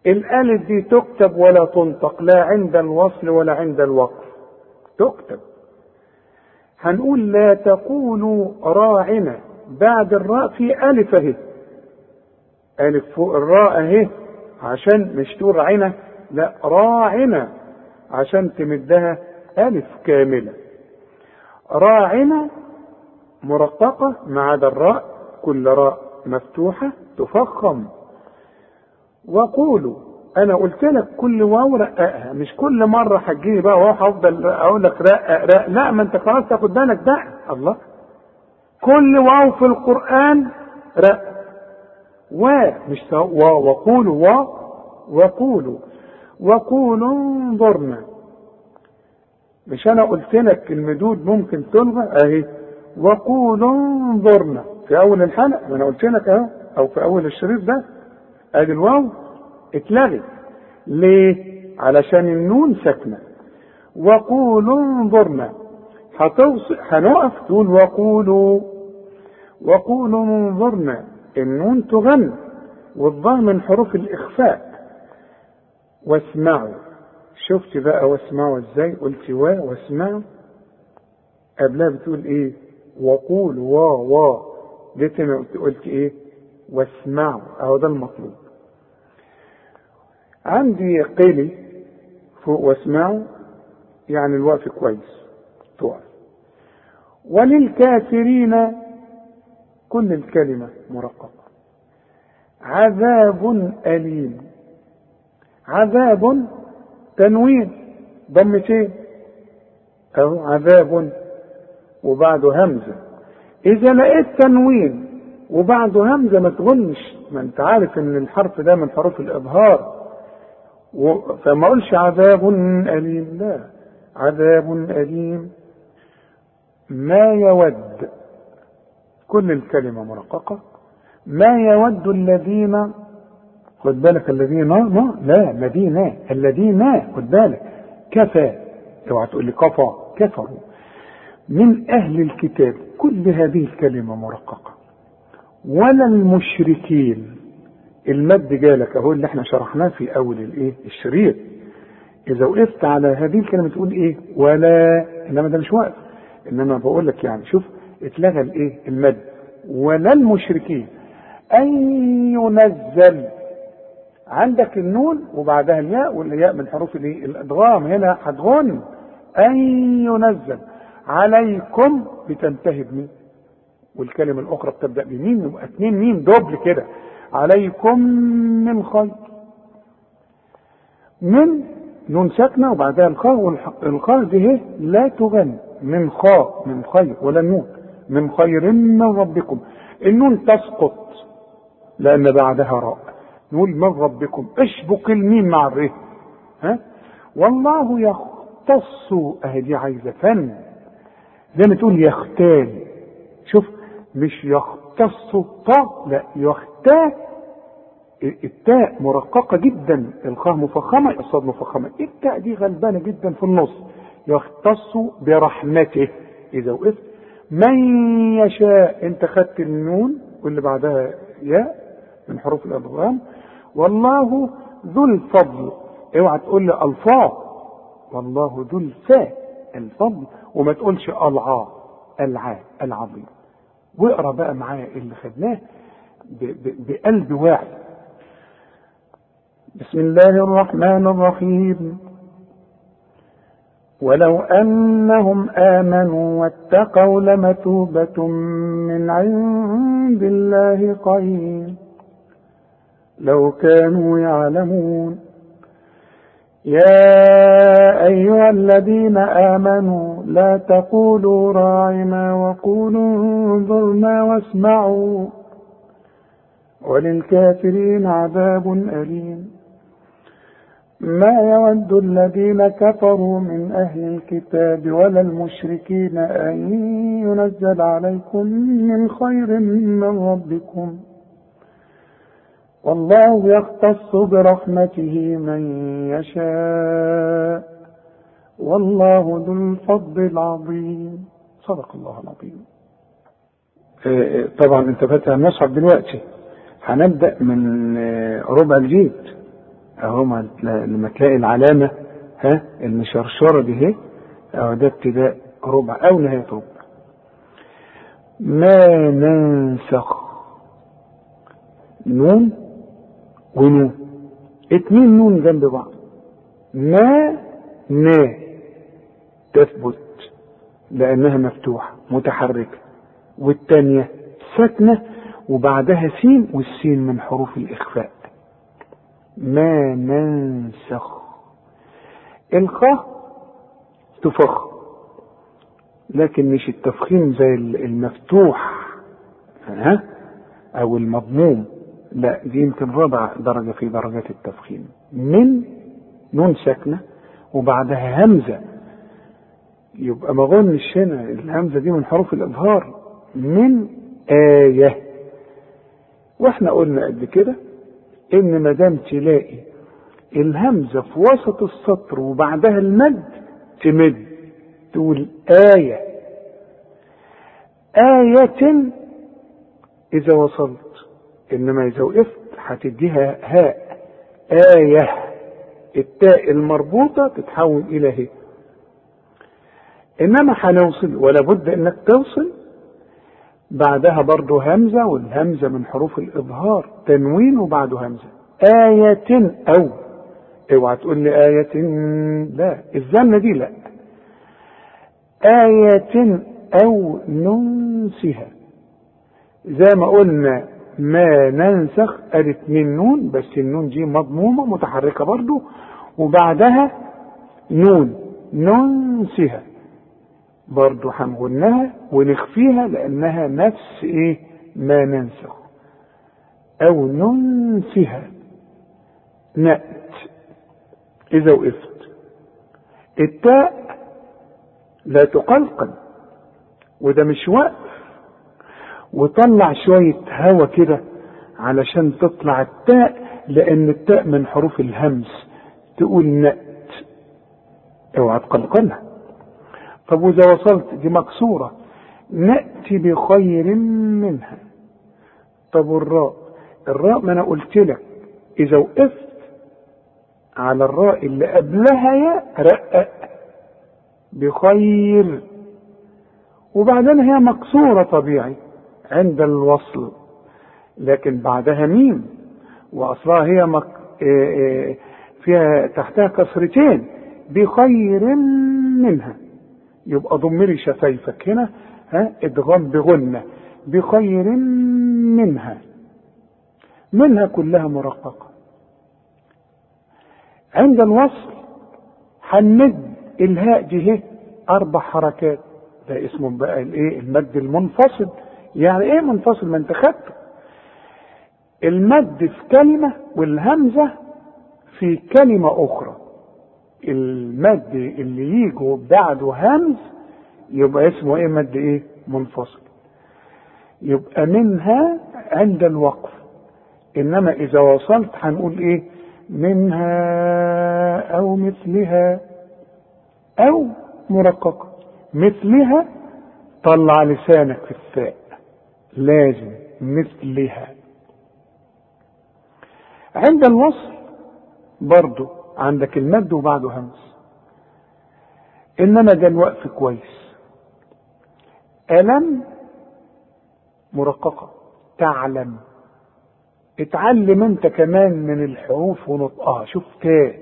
[0.07, 4.25] الألف دي تكتب ولا تنطق لا عند الوصل ولا عند الوقف.
[4.97, 5.39] تكتب.
[6.79, 9.39] هنقول لا تقولوا راعنا.
[9.67, 11.35] بعد الراء في ألف أهي.
[12.79, 14.09] ألف فوق الراء أهي.
[14.63, 15.93] عشان مش تقول راعنا.
[16.31, 17.51] لا راعنا.
[18.11, 19.17] عشان تمدها
[19.57, 20.53] ألف كاملة.
[21.71, 22.49] راعنا
[23.43, 25.03] مرققة ما عدا الراء.
[25.41, 27.85] كل راء مفتوحة تفخم.
[29.29, 29.95] وقولوا
[30.38, 35.01] أنا قلت لك كل واو رققها مش كل مرة هتجيني بقى واو هفضل أقول لك
[35.01, 37.23] رقق رقق لا ما أنت خلاص تاخد بالك بقى.
[37.49, 37.75] الله.
[38.81, 40.47] كل واو في القرآن
[40.97, 41.21] رق
[42.31, 42.47] و
[42.89, 44.47] مش و وقولوا و
[45.12, 45.77] وقولوا.
[46.39, 47.97] وقولوا انظرنا.
[49.67, 52.45] مش أنا قلت لك المدود ممكن تلغى؟ أهي.
[52.97, 54.63] وقولوا انظرنا.
[54.88, 56.45] في أول الحلقة ما أنا قلت لك أهو
[56.77, 57.84] أو في أول الشريط ده
[58.55, 59.09] أدي الواو.
[59.75, 60.23] اتلغت.
[60.87, 63.17] ليه؟ علشان النون ساكنة.
[63.95, 65.53] وقولوا انظرنا.
[66.91, 68.61] هنقف تقول وقولوا.
[69.61, 71.05] وقولوا انظرنا.
[71.37, 72.33] النون تغن
[72.95, 74.71] والظاء من حروف الإخفاء.
[76.07, 76.73] واسمعوا.
[77.47, 80.21] شفت بقى واسمعوا إزاي؟ قلت و واسمعوا.
[81.59, 82.53] قبلها بتقول إيه؟
[83.01, 84.39] وقول وا وا.
[84.97, 85.21] جيت
[85.57, 86.13] قلت إيه؟
[86.73, 87.41] واسمعوا.
[87.61, 88.33] أهو ده المطلوب.
[90.45, 91.51] عندي قيلي
[92.43, 93.23] فوق واسمعوا
[94.10, 95.21] يعني الوقف كويس
[95.80, 96.01] تقف
[97.30, 98.82] وللكافرين
[99.89, 101.41] كل الكلمة مرققة.
[102.62, 104.38] عذاب أليم.
[105.67, 106.47] عذاب
[107.17, 107.71] تنوين.
[108.32, 108.89] ضمتين
[110.17, 111.12] أو عذاب
[112.04, 112.95] وبعده همزة.
[113.65, 117.17] إذا لقيت تنوين وبعده همزة ما تغنش.
[117.32, 120.00] ما أنت عارف إن الحرف ده من حروف الإظهار.
[121.43, 122.49] فما اقولش عذاب
[122.88, 123.60] أليم؟ لا.
[124.15, 125.51] عذاب أليم.
[126.89, 128.10] ما يود
[129.27, 130.60] كل الكلمة مرققة.
[131.27, 132.91] ما يود الذين
[133.80, 137.62] خد بالك الذين ما لا الذين الذين خد بالك.
[138.12, 138.58] كفى.
[139.12, 139.88] اوعى تقول لي كفى.
[140.15, 140.58] كفروا
[141.49, 142.73] من أهل الكتاب.
[142.97, 144.71] كل هذه الكلمة مرققة.
[145.65, 147.40] ولا المشركين.
[148.07, 151.35] المد جالك أهو اللي إحنا شرحناه في أول الإيه؟ الشريط.
[152.27, 155.05] إذا وقفت على هذه الكلمة تقول إيه؟ ولا.
[155.29, 155.93] إنما ده مش واقف
[156.51, 157.63] إنما بقول لك يعني شوف
[158.03, 159.17] اتلغى الإيه؟ المد.
[159.69, 160.87] ولا المشركين.
[161.53, 161.67] أن
[162.33, 163.25] ينزل.
[164.27, 167.83] عندك النون وبعدها الياء والياء من حروف الإيه؟ الأدغام.
[167.87, 168.81] هنا هتغن
[169.39, 169.55] أن
[170.05, 170.57] ينزل.
[171.07, 173.07] عليكم بتنتهي بمين؟
[173.95, 176.19] والكلمة الأخرى بتبدأ بمين؟ يبقى اتنين ميم.
[176.19, 176.83] دوبل كده.
[177.33, 177.99] عليكم
[178.65, 179.11] من خير.
[181.21, 181.63] من
[182.09, 183.35] نون ساكنه وبعدها الخاء
[183.83, 185.57] والخاء دي لا تغني.
[185.81, 187.67] من خاء من خير ولا النون
[188.09, 189.59] من خير من ربكم.
[190.05, 191.07] النون تسقط
[191.99, 192.97] لأن بعدها راء.
[193.51, 194.47] نقول من ربكم.
[194.57, 195.89] اشبك الميم مع الره
[196.61, 196.79] ها؟
[197.35, 199.13] والله يختص
[199.45, 200.51] اهي دي عايزه فن
[201.57, 202.69] زي ما تقول يختال.
[203.45, 203.65] شوف
[204.15, 205.31] مش يختص
[205.65, 206.23] طا لا
[206.81, 207.11] يختال
[208.43, 211.91] التاء مرققة جدا الخاء مفخمة الصاد مفخمة.
[211.99, 213.83] التاء دي غلبانة جدا في النص.
[214.27, 216.07] يختص برحمته.
[216.53, 217.03] إذا وقفت.
[217.51, 217.77] من
[218.37, 221.75] يشاء أنت خدت النون واللي بعدها ياء
[222.27, 223.19] من حروف الأدغام
[223.75, 224.49] والله
[224.85, 225.71] ذو الفضل.
[226.17, 227.31] اوعى تقول لي ألفاظ.
[228.11, 229.33] والله ذو الفاء
[229.75, 230.23] الفضل.
[230.55, 231.67] وما تقولش العا
[232.19, 233.25] العا العظيم.
[233.97, 235.57] واقرأ بقى معايا اللي خدناه.
[236.87, 237.67] بقلب واعي
[239.75, 241.97] بسم الله الرحمن الرحيم.
[244.01, 248.27] ولو أنهم آمنوا واتقوا لمثوبة
[248.87, 251.73] من عند الله خير
[253.19, 255.19] لو كانوا يعلمون.
[256.65, 265.40] يا أيها الذين آمنوا لا تقولوا راعنا وقولوا انظرنا واسمعوا.
[266.87, 269.51] وللكافرين عذاب أليم.
[270.99, 276.73] ما يود الذين كفروا من أهل الكتاب ولا المشركين أن
[277.27, 278.45] ينزل عليكم
[278.89, 280.97] من خير من ربكم.
[282.83, 285.61] والله يختص برحمته من
[286.09, 287.63] يشاء.
[288.59, 291.25] والله ذو الفضل العظيم.
[291.61, 292.65] صدق الله العظيم.
[294.57, 296.21] طبعا انت فاتح المصحف دلوقتي.
[296.83, 297.97] هنبدأ من
[298.43, 299.13] ربع الجيد
[300.03, 300.23] اهو
[300.63, 301.91] لما تلاقي العلامة
[302.39, 303.95] ها المشرشرة دي اهي
[304.55, 306.61] أهو ده ابتداء ربع أو نهاية ربع.
[308.39, 310.21] ما ننسخ
[312.07, 312.51] نون
[313.55, 313.91] ونون.
[314.71, 315.91] اتنين نون جنب بعض.
[316.73, 317.37] ما
[317.89, 318.33] نا
[319.53, 319.97] تثبت
[320.91, 322.77] لأنها مفتوحة متحركة.
[323.37, 324.09] والتانية
[324.57, 325.01] ساكنة
[325.49, 328.12] وبعدها سين والسين من حروف الإخفاء.
[329.38, 331.21] ما ننسخ.
[332.54, 333.06] الخاء
[334.23, 334.71] تفخ.
[336.10, 337.54] لكن مش التفخيم زي
[337.86, 338.88] المفتوح
[339.67, 340.04] ها؟
[340.75, 341.65] أو المضموم.
[342.12, 344.88] لا دي يمكن رابع درجة في درجات التفخيم.
[345.13, 345.63] من
[346.34, 346.99] نون ساكنة
[347.54, 348.60] وبعدها همزة.
[349.95, 352.95] يبقى ما غنش هنا الهمزة دي من حروف الإظهار.
[353.36, 353.88] من
[354.32, 355.11] آية.
[356.41, 357.56] وإحنا قلنا قبل كده
[358.34, 359.58] إن ما دام تلاقي
[360.36, 363.23] الهمزة في وسط السطر وبعدها المد
[363.84, 364.25] تمد
[364.93, 365.27] تقول
[365.77, 365.99] آية.
[367.97, 368.84] آية
[370.13, 370.80] إذا وصلت
[371.54, 373.97] إنما إذا وقفت هتديها هاء.
[374.77, 375.10] آية
[375.97, 378.27] التاء المربوطة تتحول إلى هي.
[380.21, 382.51] إنما هنوصل ولا بد إنك توصل
[383.71, 386.86] بعدها برضه همزة والهمزة من حروف الإظهار.
[387.05, 388.27] تنوين وبعده همزة.
[388.63, 389.88] آية أو.
[390.73, 391.81] اوعى تقول لي آية
[392.55, 392.77] لا.
[392.95, 393.69] الزمنة دي لا.
[395.45, 396.39] آية
[396.84, 398.47] أو ننسها.
[399.65, 400.63] زي ما قلنا
[400.99, 405.62] ما ننسخ قالت من نون بس النون دي مضمومة متحركة برضو.
[406.17, 406.91] وبعدها
[407.71, 408.15] نون.
[408.53, 409.62] ننسها.
[410.71, 414.39] برضو هنغنها ونخفيها لأنها نفس إيه
[414.75, 415.55] ما ننسخ.
[416.81, 418.23] أو ننسها.
[419.57, 420.10] نأت.
[421.34, 422.10] إذا وقفت.
[423.19, 423.97] التاء
[425.05, 425.91] لا تقلقل.
[427.01, 427.91] وده مش وقف.
[429.13, 431.01] وطلع شوية هوا كده
[431.60, 435.47] علشان تطلع التاء لأن التاء من حروف الهمس.
[435.97, 436.57] تقول نأت.
[438.17, 439.11] اوعى تقلقلها.
[440.12, 441.71] طب وإذا وصلت دي مكسورة
[442.32, 443.76] نأتي بخير
[444.26, 444.58] منها.
[445.71, 446.34] طب والراء؟
[446.88, 448.00] الراء ما أنا قلت لك.
[448.60, 449.28] إذا وقفت
[450.58, 453.10] على الراء اللي قبلها يا رقق
[454.34, 455.41] بخير.
[456.76, 458.56] وبعدين هي مكسورة طبيعي
[459.12, 460.12] عند الوصل.
[460.97, 462.26] لكن بعدها ميم.
[462.93, 463.88] وأصلها هي مك...
[465.43, 467.06] فيها تحتها كسرتين.
[467.50, 468.36] بخير
[469.02, 469.36] منها.
[470.12, 471.69] يبقى ضمري شفايفك هنا
[472.10, 473.43] ها ادغام بغنة
[473.88, 474.43] بخير
[475.36, 475.78] منها.
[477.13, 478.47] منها كلها مرققة.
[480.74, 481.52] عند الوصل
[482.50, 484.24] هنمد إلهاء دي هي
[484.69, 485.60] أربع حركات.
[486.10, 488.30] ده اسمه بقى الإيه؟ المد المنفصل.
[488.76, 490.34] يعني إيه منفصل؟ ما أنت خدته
[491.84, 494.12] المد في كلمة والهمزة
[495.00, 496.15] في كلمة أخرى.
[497.07, 499.95] المد اللي يجوا بعده همز
[500.71, 502.79] يبقى اسمه إيه مد إيه؟ منفصل.
[504.01, 505.19] يبقى منها
[505.51, 506.29] عند الوقف.
[507.17, 509.03] إنما إذا وصلت هنقول إيه؟
[509.49, 512.39] منها أو مثلها
[513.59, 513.85] أو
[514.29, 514.87] مرققة.
[515.33, 516.05] مثلها
[516.83, 518.35] طلع لسانك في الثاء.
[519.17, 520.87] لازم مثلها.
[523.35, 524.11] عند الوصل
[525.01, 527.36] برضو عندك المد وبعده همس.
[528.99, 530.53] إنما ده الوقف كويس.
[532.12, 532.63] الم
[534.13, 534.69] مرققة.
[535.17, 535.77] تعلم.
[536.99, 540.55] اتعلم انت كمان من الحروف ونطقها شوف تاء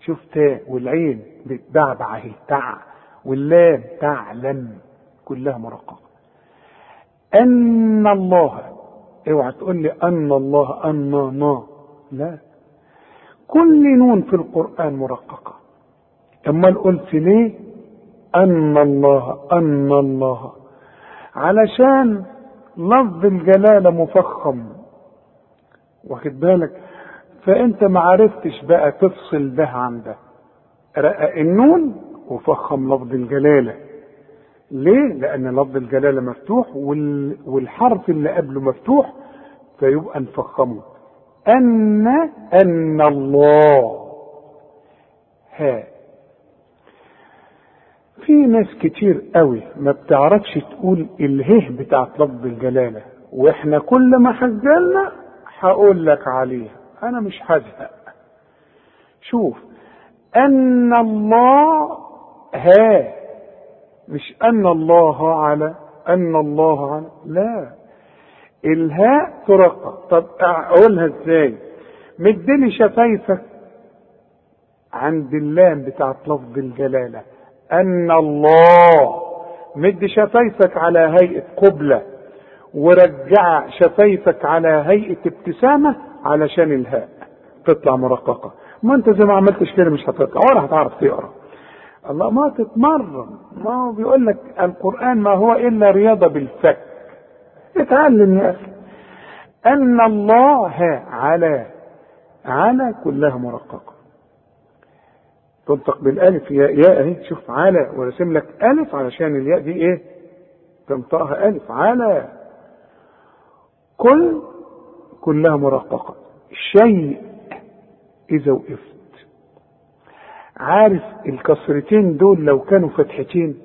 [0.00, 2.32] شوف تاء والعين بتبعبع اهي.
[2.48, 2.76] تع
[3.24, 4.78] واللام تعلم.
[5.24, 5.98] كلها مرققة.
[7.34, 8.76] أن الله
[9.30, 11.66] اوعى تقول لي أن الله أن ما
[12.12, 12.38] لا.
[13.50, 15.52] كل نون في القرآن مرققة.
[16.48, 17.54] أمال قلت ليه؟
[18.36, 20.52] أن الله أن الله.
[21.34, 22.24] علشان
[22.76, 24.62] لفظ الجلالة مفخم.
[26.08, 26.72] واخد بالك؟
[27.44, 30.16] فأنت ما عرفتش بقى تفصل ده عن ده.
[30.98, 33.74] رقق النون وفخم لفظ الجلالة.
[34.70, 36.76] ليه؟ لأن لفظ الجلالة مفتوح
[37.46, 39.12] والحرف اللي قبله مفتوح
[39.78, 40.82] فيبقى نفخمه
[41.48, 42.06] أن
[42.62, 44.00] أن الله.
[45.56, 45.82] ها.
[48.26, 55.12] في ناس كتير قوي ما بتعرفش تقول اله بتاعت لفظ الجلالة وإحنا كل ما حجلنا
[55.58, 56.76] هقول لك عليها.
[57.02, 57.90] أنا مش هزهق.
[59.20, 59.56] شوف
[60.36, 61.98] أن الله
[62.54, 63.12] ها
[64.08, 65.74] مش أن الله على
[66.08, 67.79] أن الله على لا.
[68.64, 71.54] الهاء ترقق طب أقولها إزاي؟
[72.18, 73.40] مدني شفايفك.
[74.92, 77.22] عند اللام بتاعت لفظ الجلالة.
[77.72, 79.22] أن الله.
[79.76, 82.02] مد شفايفك على هيئة قبلة.
[82.74, 87.08] ورجع شفايفك على هيئة ابتسامة علشان الهاء
[87.66, 88.52] تطلع مرققة.
[88.82, 90.40] ما أنت زي ما عملتش كده مش هتطلع.
[90.50, 91.30] ولا هتعرف تقرأ.
[92.10, 93.28] الله ما تتمرن.
[93.56, 96.78] ما هو بيقول لك القرآن ما هو إلا رياضة بالفك.
[97.76, 98.66] اتعلم يا أخي.
[99.66, 100.74] أن الله
[101.10, 101.66] على
[102.44, 103.92] على كلها مرققة
[105.66, 110.02] تنطق بالألف ياء ياء أهي شوف على ورسم لك ألف علشان الياء دي إيه؟
[110.88, 112.28] تنطقها ألف على.
[113.96, 114.42] كل
[115.20, 116.14] كلها مرققة
[116.72, 117.22] شيء
[118.30, 119.26] إذا وقفت.
[120.56, 123.58] عارف الكسرتين دول لو كانوا فتحتين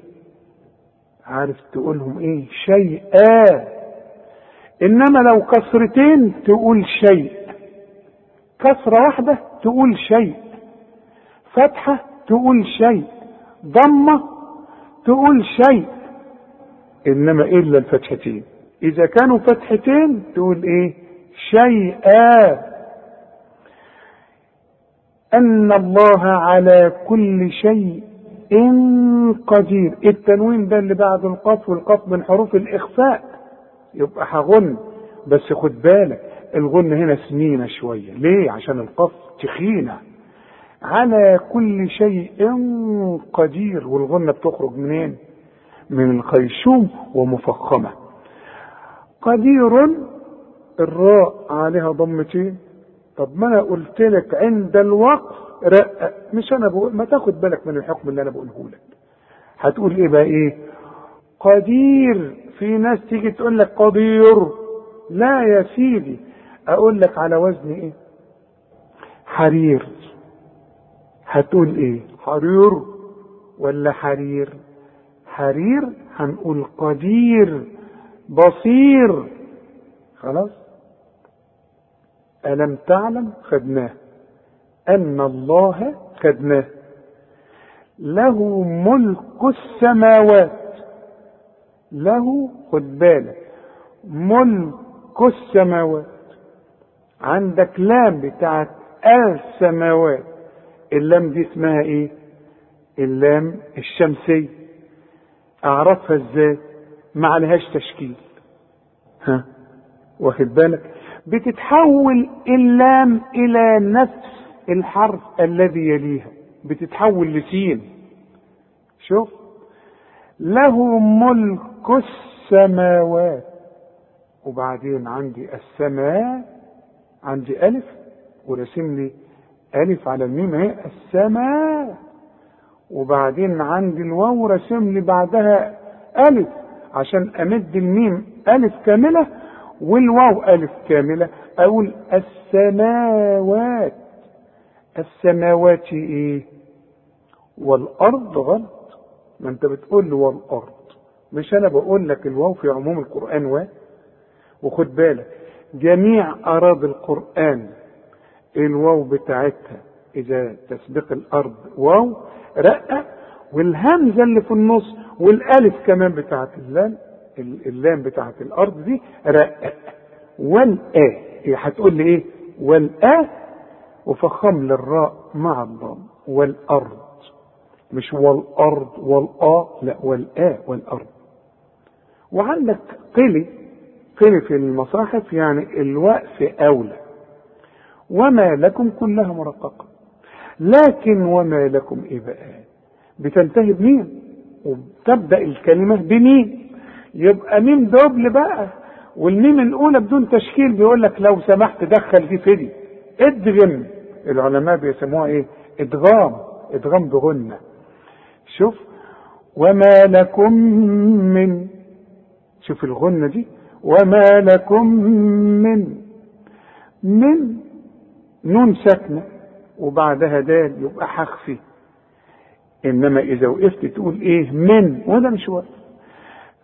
[1.25, 3.74] عارف تقولهم إيه؟ شيئا.
[4.81, 7.31] إنما لو كسرتين تقول شيء.
[8.59, 10.33] كسرة واحدة تقول شيء.
[11.53, 13.03] فتحة تقول شيء.
[13.65, 14.23] ضمة
[15.05, 15.85] تقول شيء.
[17.07, 18.43] إنما إلا الفتحتين.
[18.83, 20.93] إذا كانوا فتحتين تقول إيه؟
[21.49, 22.59] شيئا.
[25.33, 28.03] أن الله على كل شيء
[29.47, 29.97] قدير.
[30.05, 33.21] التنوين ده اللي بعد القاف والقاف من حروف الإخفاء.
[33.95, 34.77] يبقى هغن.
[35.27, 36.21] بس خد بالك
[36.55, 38.13] الغن هنا سنينة شوية.
[38.13, 39.11] ليه؟ عشان القاف
[39.43, 39.97] تخينة.
[40.83, 42.31] على كل شيء
[43.33, 43.87] قدير.
[43.87, 45.15] والغنة بتخرج منين؟
[45.89, 47.89] من الخيشوم ومفخمة.
[49.21, 49.87] قدير
[50.79, 52.57] الراء عليها ضمتين.
[53.17, 57.77] طب ما أنا قلت لك عند الوقف رقق مش أنا بقول ما تاخد بالك من
[57.77, 58.79] الحكم اللي أنا بقوله لك.
[59.59, 60.57] هتقول إيه بقى؟ إيه؟
[61.39, 64.47] قدير في ناس تيجي تقول لك قدير.
[65.09, 66.19] لا يا سيدي.
[66.67, 67.93] أقول لك على وزن إيه؟
[69.25, 69.87] حرير.
[71.25, 72.71] هتقول إيه؟ حرير
[73.59, 74.53] ولا حرير؟
[75.25, 77.63] حرير هنقول قدير.
[78.29, 79.23] بصير.
[80.17, 80.49] خلاص؟
[82.45, 83.89] ألم تعلم خدناه.
[84.89, 86.65] أن الله خدناه.
[87.99, 90.64] له ملك السماوات.
[91.91, 93.51] له خد بالك
[94.07, 96.05] ملك السماوات.
[97.21, 98.69] عندك لام بتاعت
[99.05, 100.23] السماوات
[100.93, 102.11] اللام دي اسمها إيه؟
[102.99, 104.49] اللام الشمسية.
[105.65, 106.57] أعرفها إزاي؟
[107.15, 108.15] ما عليهاش تشكيل.
[109.23, 109.45] ها؟
[110.19, 110.93] واخد بالك؟
[111.27, 114.25] بتتحول اللام إلى نفس
[114.69, 116.27] الحرف الذي يليها.
[116.65, 117.81] بتتحول لسين.
[118.99, 119.44] شوف.
[120.39, 123.43] له ملك السماوات.
[124.45, 126.41] وبعدين عندي السماء
[127.23, 127.85] عندي ألف
[128.47, 129.11] ورسم لي
[129.75, 131.95] ألف على الميم اهي السماء.
[132.91, 135.77] وبعدين عندي الواو رسم لي بعدها
[136.29, 136.47] ألف
[136.93, 139.27] عشان أمد الميم ألف كاملة
[139.81, 141.29] والواو ألف كاملة.
[141.59, 143.93] أقول السماوات.
[144.99, 146.45] السماوات إيه؟
[147.57, 148.74] والأرض غلط
[149.39, 150.73] ما أنت بتقول لي والأرض
[151.33, 153.65] مش أنا بقول لك الواو في عموم القرآن و
[154.63, 155.27] وخد بالك
[155.73, 157.69] جميع أراضي القرآن
[158.57, 159.81] الواو بتاعتها
[160.15, 162.17] إذا تسبق الأرض واو
[162.57, 163.05] رقة
[163.53, 166.97] والهمزة اللي في النص والألف كمان بتاعت اللام
[167.39, 169.73] اللام بتاعت الأرض دي رقة.
[170.39, 171.21] والآ
[171.55, 172.23] هتقول لي إيه؟
[172.61, 173.29] والآ
[174.05, 175.97] وفخم للراء مع الضم.
[176.27, 176.97] والأرض.
[177.95, 181.05] مش والأرض والآ لا والآ والأرض
[182.31, 182.79] وعندك
[183.15, 183.45] قلي
[184.21, 186.97] قلي في المصاحف يعني الوقف أولى.
[188.09, 189.85] وما لكم كلها مرققة.
[190.59, 192.59] لكن وما لكم إيه بقى
[193.19, 194.21] بتنتهي بمين؟
[194.65, 196.69] وتبدأ الكلمة بمين؟
[197.13, 198.67] يبقى ميم دبل بقى؟
[199.17, 202.69] والميم الأولى بدون تشكيل بيقول لك لو سمحت دخل دي فدي
[203.19, 203.83] إدغم.
[204.27, 205.45] العلماء بيسموها إيه؟
[205.79, 206.35] إدغام.
[206.71, 207.57] إدغام بغنة.
[208.57, 208.75] شوف.
[209.55, 210.53] وما لكم
[211.33, 211.67] من
[212.61, 213.47] شوف الغنة دي.
[213.83, 214.85] وما لكم
[215.63, 215.95] من
[217.03, 217.55] من
[218.45, 219.23] نون ساكنة
[219.79, 221.57] وبعدها دال يبقى حخفي
[222.85, 225.01] إنما إذا وقفت تقول إيه؟ من.
[225.07, 225.67] وده مش واقف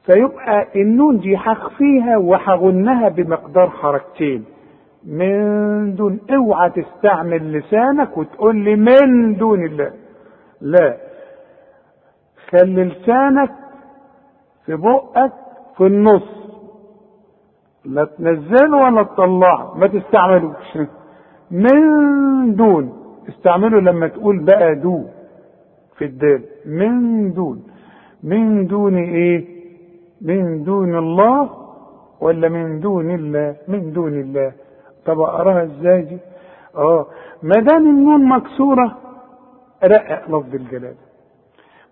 [0.06, 4.44] فيبقى النون دي هخفيها وهغنها بمقدار حركتين.
[5.06, 9.92] من دون اوعى تستعمل لسانك وتقول لي من دون الله.
[10.62, 10.98] لا.
[12.52, 13.52] خلي لسانك
[14.66, 15.34] في بقك
[15.78, 16.30] في النص.
[17.86, 19.78] لا تنزله ولا تطلعه.
[19.78, 20.78] ما تستعملوش.
[21.52, 22.94] من دون.
[23.30, 25.04] استعمله لما تقول بقى دو
[25.98, 26.42] في الدال.
[26.66, 27.64] من دون.
[28.24, 29.46] من دون إيه؟
[30.22, 31.50] من دون الله
[32.22, 34.52] ولا من دون الله؟ من دون الله.
[35.06, 36.18] طب أقراها إزاي دي؟
[36.76, 37.06] آه.
[37.44, 38.98] ما دام النون مكسورة
[39.84, 41.01] رقق لفظ الجلاله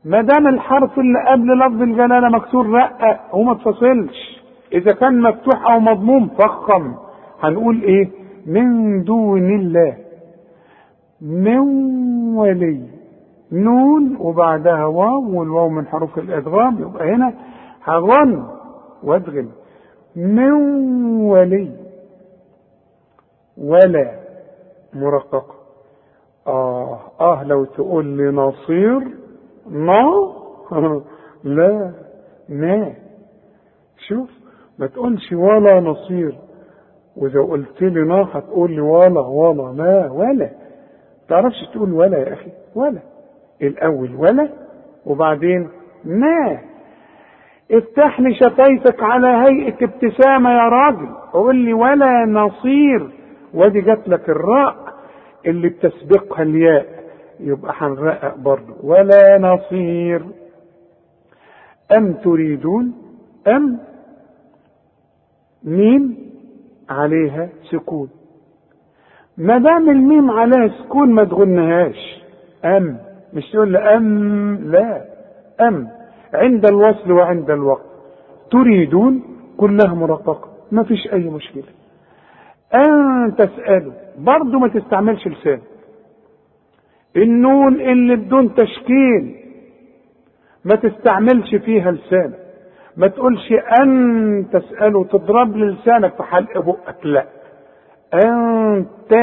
[0.06, 4.40] ما دام الحرف اللي قبل لفظ الجلاله مكسور رقق وما تفصلش
[4.74, 6.94] إذا كان مفتوح أو مضموم فخم.
[7.44, 8.10] هنقول إيه؟
[8.46, 9.98] من دون الله.
[11.22, 11.60] من
[12.36, 12.84] ولي.
[13.52, 17.34] نون وبعدها واو والواو من حروف الادغام يبقى هنا
[17.84, 18.48] هغن
[19.04, 19.50] وادغم.
[20.16, 20.52] من
[21.22, 21.72] ولي.
[23.58, 24.12] ولا.
[24.94, 25.56] مرققة
[26.48, 29.02] آه آه لو تقول لي نصير
[29.88, 31.02] نا
[31.44, 31.92] لا.
[32.50, 32.94] ما
[34.08, 34.30] شوف
[34.80, 36.36] ما تقولش ولا نصير.
[37.18, 40.50] وإذا قلت لي نا هتقول لي ولا ولا لا ولا.
[41.30, 43.00] تعرفش تقول ولا يا أخي؟ ولا.
[43.62, 44.50] الأول ولا
[45.06, 45.70] وبعدين
[46.06, 46.58] ما
[47.72, 51.10] افتح لي شفايفك على هيئة ابتسامة يا راجل.
[51.34, 53.10] قول لي ولا نصير.
[53.54, 54.76] وادي جات لك الراء
[55.46, 56.99] اللي بتسبقها الياء.
[57.40, 58.74] يبقى هنرقق برضه.
[58.84, 60.22] ولا نصير.
[61.98, 62.94] أم تريدون؟
[63.48, 63.80] أم
[65.64, 66.18] ميم
[66.90, 68.10] عليها سكون.
[69.38, 72.24] ما دام الميم عليها سكون ما تغنهاش.
[72.66, 72.98] أم.
[73.34, 75.06] مش تقول أم لا.
[75.62, 75.88] أم.
[76.34, 77.86] عند الوصل وعند الوقت.
[78.52, 79.24] تريدون؟
[79.58, 80.50] كلها مرققة.
[80.72, 81.64] ما فيش أي مشكلة.
[82.74, 83.94] أن تسألوا.
[84.18, 85.60] برضو ما تستعملش لسان
[87.18, 89.36] النون اللي بدون تشكيل
[90.66, 92.34] ما تستعملش فيها لسان
[92.98, 97.26] ما تقولش أن تسألوا تضرب لسانك في حلق بقك لا.
[98.14, 99.14] أنت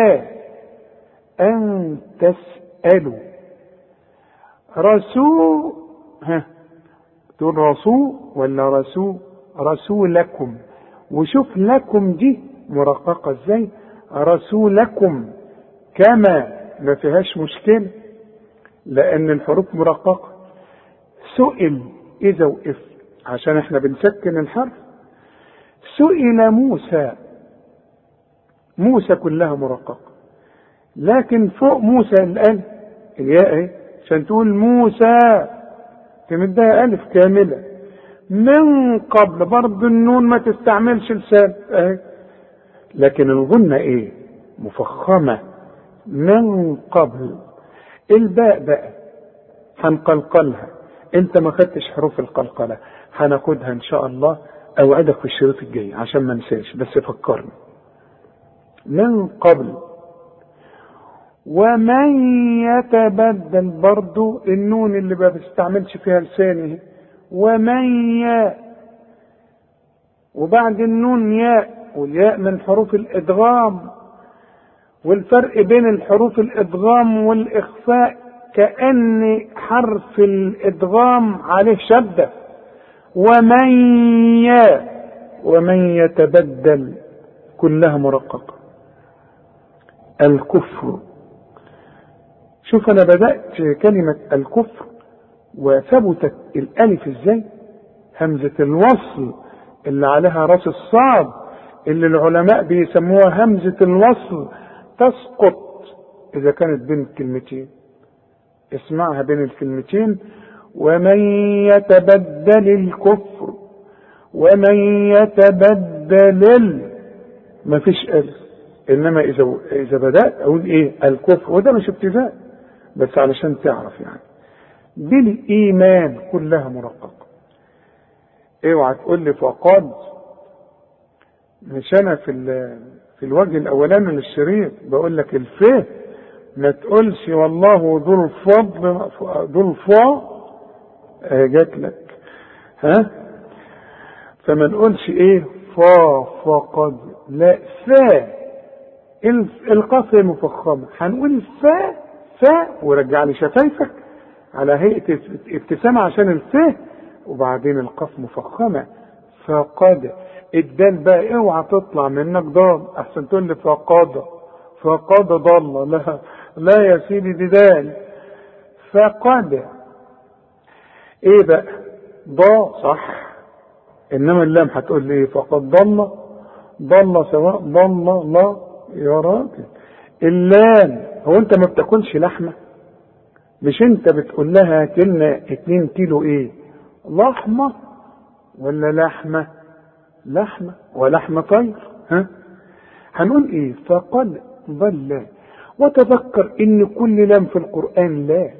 [1.41, 3.19] أن تسألوا
[4.79, 5.73] رسول
[6.23, 6.47] ها
[7.39, 9.17] تقول رسول ولا رسول؟
[9.59, 10.55] رسولكم.
[11.11, 13.69] وشوف لكم دي مرققة إزاي؟
[14.13, 15.27] رسولكم
[15.95, 17.87] كما ما فيهاش مشكلة
[18.87, 20.29] لأن الحروف مرققة.
[21.37, 21.83] سئل
[22.23, 22.77] إذا وقف
[23.27, 24.73] عشان إحنا بنسكن الحرف
[25.97, 27.13] سئل موسى
[28.79, 29.99] موسى كلها مرققة.
[30.97, 32.61] لكن فوق موسى الآن
[33.21, 33.71] الياء اهي
[34.05, 35.47] عشان تقول موسى.
[36.29, 37.63] تمدها ألف كاملة.
[38.31, 41.99] من قبل برضه النون ما تستعملش لسان اهي
[42.95, 44.13] لكن الغنة إيه؟
[44.59, 45.41] مفخمة.
[46.07, 47.37] من قبل.
[48.11, 48.91] الباء بقى
[49.79, 50.69] هنقلقلها.
[51.15, 52.77] انت ما خدتش حروف القلقلة.
[53.17, 54.39] هناخدها إن شاء الله.
[54.81, 57.51] أوعدك في الشريط الجاي عشان ما انساش بس فكرني.
[58.87, 59.75] من قبل.
[61.47, 62.09] ومن
[62.61, 66.79] يتبدل برضو النون اللي ما بيستعملش فيها لسانه.
[67.33, 67.85] ومن
[68.21, 68.55] يا.
[70.35, 73.81] وبعد النون ياء والياء من حروف الإدغام.
[75.07, 78.17] والفرق بين الحروف الادغام والاخفاء
[78.55, 82.29] كأن حرف الادغام عليه شدة.
[83.17, 83.69] ومن
[84.45, 84.89] يا
[85.45, 86.95] ومن يتبدل
[87.57, 88.55] كلها مرققة.
[90.27, 90.99] الكفر.
[92.63, 94.87] شوف أنا بدأت كلمة الكفر
[95.59, 97.45] وثبتت الألف إزاي؟
[98.21, 99.35] همزة الوصل
[99.87, 101.27] اللي عليها راس الصاد
[101.87, 104.49] اللي العلماء بيسموها همزة الوصل
[104.99, 105.67] تسقط.
[106.35, 107.69] إذا كانت بين الكلمتين.
[108.73, 110.19] اسمعها بين الكلمتين.
[110.75, 111.19] ومن
[111.67, 113.55] يتبدل الكفر
[114.35, 114.75] ومن
[115.13, 116.93] يتبدل ال.
[117.67, 118.35] ما فيش الف
[118.91, 121.53] إنما إذا إذا بدأت أقول إيه؟ الكفر.
[121.53, 122.35] وده مش ابتداء.
[122.97, 124.21] بس علشان تعرف يعني.
[124.97, 127.27] بالإيمان كلها مرققة.
[128.65, 129.93] اوعى تقول لي فقد.
[131.63, 132.31] مش أنا في
[133.21, 135.85] في الوجه الأولاني للشريط بقول لك الفه
[136.57, 139.11] ما تقولش والله ذو الفضل
[139.53, 140.23] ذو الفا
[141.47, 141.95] جات لك.
[142.81, 143.11] ها؟
[144.45, 145.45] فما نقولش إيه؟
[145.77, 146.97] فا فقد
[147.29, 148.27] لا فا.
[149.71, 151.91] القاف مفخمة هنقول فا
[152.41, 153.91] فا ورجع لي شفايفك
[154.55, 156.77] على هيئة ابتسامة عشان الفا
[157.27, 158.87] وبعدين القاف مفخمة
[159.47, 160.11] فقد
[160.55, 162.83] الدال بقى اوعى تطلع منك ضال.
[162.99, 164.23] أحسن تقول لي فقد.
[164.83, 165.91] فقد ضل.
[165.91, 166.19] لا
[166.57, 167.93] لا يا سيدي دي دال
[168.93, 169.53] فقد.
[171.25, 171.65] إيه بقى؟
[172.29, 173.27] ضا صح.
[174.13, 176.09] إنما اللام هتقول لي إيه فقد ضل.
[176.83, 178.57] ضل سواء ضل لا
[178.95, 179.65] يا راجل.
[180.23, 181.05] اللام.
[181.25, 182.53] هو انت ما بتاكلش لحمة؟
[183.63, 186.51] مش انت بتقول لها كلنا اتنين كيلو إيه؟
[187.11, 187.73] لحمة.
[188.61, 189.47] ولا لحمه
[190.27, 191.75] لحمه ولحمه طير
[192.11, 192.27] ها
[193.15, 194.41] هنقول إيه فقد
[194.71, 195.27] ضل
[195.79, 198.51] وتذكر ان كل لام في القران لا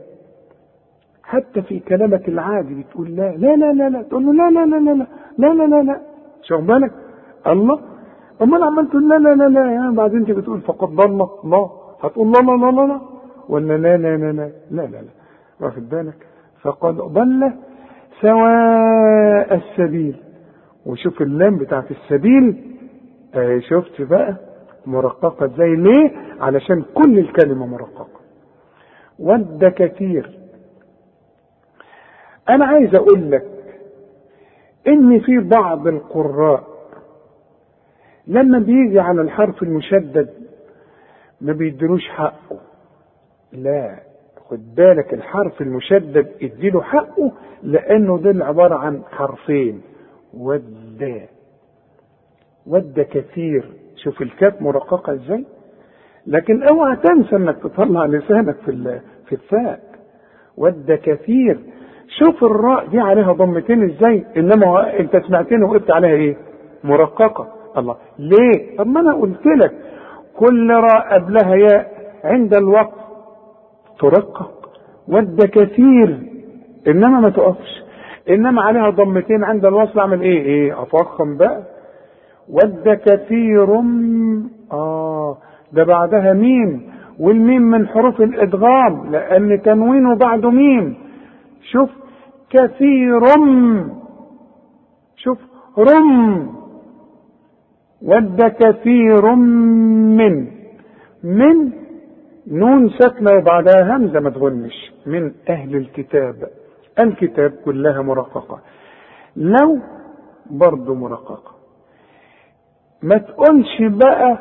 [1.23, 4.77] حتى في كلامك العادي بتقول لا لا لا لا لا تقول له لا لا لا
[4.77, 5.07] لا لا
[5.39, 6.01] لا لا لا لا
[6.43, 6.93] شوف بالك
[7.47, 7.81] الله
[8.43, 11.71] امال عمال تقول لا لا لا لا يعني بعدين انت بتقول فقد ضل الله
[12.03, 13.01] هتقول لا لا لا لا لا
[13.49, 15.09] ولا لا لا لا لا لا لا لا
[15.61, 16.27] واخد بالك
[16.63, 17.53] فقد ضل
[18.21, 20.17] سواء السبيل.
[20.87, 22.77] وشوف اللام بتاعت السبيل.
[23.35, 24.37] آه شفت بقى
[24.87, 26.11] مرققة إزاي؟ ليه؟
[26.41, 28.21] علشان كل الكلمة مرققة.
[29.19, 30.39] ود كثير.
[32.49, 33.45] أنا عايز أقول لك
[34.89, 36.65] إن في بعض القراء
[38.27, 40.29] لما بيجي على الحرف المشدد
[41.41, 42.59] ما بيدلوش حقه.
[43.53, 43.99] لا.
[44.51, 47.33] خد بالك الحرف المشدد اديله حقه
[47.63, 49.81] لأنه ده عبارة عن حرفين.
[50.35, 51.27] ود
[52.67, 53.65] ود كثير.
[53.97, 55.45] شوف الكاف مرققة إزاي؟
[56.27, 59.81] لكن أوعى تنسى إنك تطلع لسانك في في الفاء.
[60.57, 61.59] ود كثير.
[62.09, 66.37] شوف الراء دي عليها ضمتين إزاي؟ إنما أنت سمعتني وقفت عليها إيه؟
[66.85, 67.49] مرققة.
[67.79, 67.97] الله.
[68.19, 69.73] ليه؟ طب ما أنا قلت لك.
[70.37, 71.93] كل راء قبلها ياء
[72.25, 73.06] عند الوقت
[73.99, 74.53] ترقق
[75.09, 76.19] ود كثير.
[76.89, 77.83] إنما ما تقفش.
[78.31, 79.45] إنما عليها ضمتين.
[79.45, 81.63] عند الوصل أعمل إيه؟ إيه؟ أفخم بقى.
[82.49, 83.83] ود كثير.
[84.73, 85.37] آه.
[85.73, 86.83] ده بعدها ميم.
[87.21, 90.95] والميم من حروف الإدغام لأن تنوينه بعده ميم.
[91.73, 91.91] شوف
[92.51, 93.21] كثير.
[95.17, 95.39] شوف
[95.79, 96.49] رم.
[98.03, 100.47] ود كثير من.
[101.25, 101.73] من
[102.47, 106.49] نون ساكنه وبعدها همزة ما تغنش من أهل الكتاب.
[106.99, 108.59] الكتاب كلها مرققة.
[109.37, 109.79] لو
[110.51, 111.53] برضه مرققة.
[113.03, 114.39] ما تقولش بقى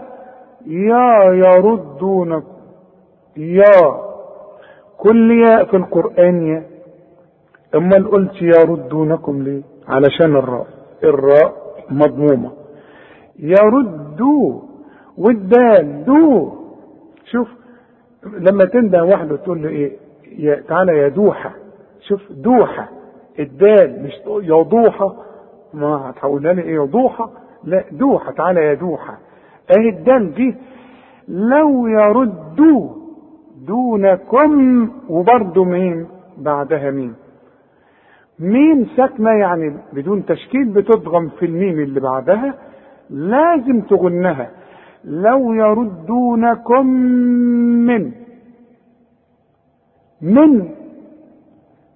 [0.66, 2.56] يا يردونكم
[3.38, 4.06] يا.
[4.98, 6.64] كل ياء في القرآن يا.
[7.76, 10.68] امال قلت يردونكم ليه؟ علشان الراء.
[11.04, 11.54] الراء
[11.90, 12.52] مضمومة.
[13.40, 14.62] يردوا.
[15.18, 16.52] والدال دو.
[17.32, 17.48] شوف
[18.26, 19.92] لما تنده واحد وتقول له إيه؟
[20.38, 21.52] يا تعالى يا دوحة.
[22.08, 22.90] شوف دوحة.
[23.40, 24.14] الدال مش
[24.44, 25.16] يا ضوحة
[25.74, 27.30] ما هتقولها لي إيه يا ضوحة
[27.64, 28.32] لا دوحة.
[28.32, 29.18] تعالى يا دوحة.
[29.78, 30.56] أهي الدال دي
[31.28, 32.90] لو يردوا
[33.68, 36.08] دونكم وبرضه مين؟
[36.38, 37.14] بعدها مين؟
[38.40, 42.54] ميم ساكنة يعني بدون تشكيل بتضغم في الميم اللي بعدها؟
[43.10, 44.50] لازم تغنها.
[45.08, 46.88] لو يردونكم
[47.88, 48.12] من
[50.22, 50.70] من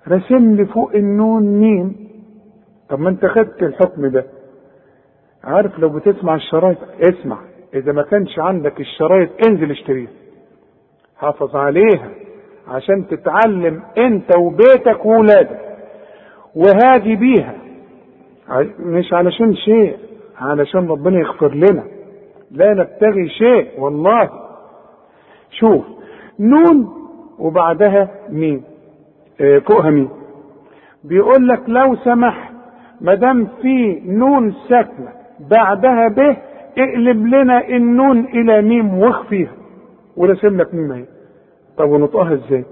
[0.08, 1.96] رسم لي فوق النون ميم.
[2.90, 4.26] طب ما انت خدت الحكم ده.
[5.44, 7.38] عارف لو بتسمع الشرايط اسمع.
[7.74, 10.10] إذا ما كانش عندك الشرايط انزل اشتريها.
[11.18, 12.10] حافظ عليها
[12.68, 15.78] عشان تتعلم انت وبيتك وولادك.
[16.56, 17.56] وهادي بيها.
[18.80, 19.98] مش علشان شيء
[20.38, 21.84] علشان ربنا يغفر لنا.
[22.52, 24.30] لا نبتغي شيء والله.
[25.52, 25.86] شوف
[26.40, 26.90] نون
[27.40, 28.64] وبعدها مين
[29.42, 30.10] آه فوقها مين
[31.04, 32.54] بيقول لك لو سمحت
[33.02, 36.38] ما دام في نون ساكنة بعدها به
[36.78, 39.52] اقلب لنا النون إلى ميم واخفيها.
[40.18, 41.06] ورسم لك ميم اهي.
[41.78, 42.66] طب ونطقها إزاي؟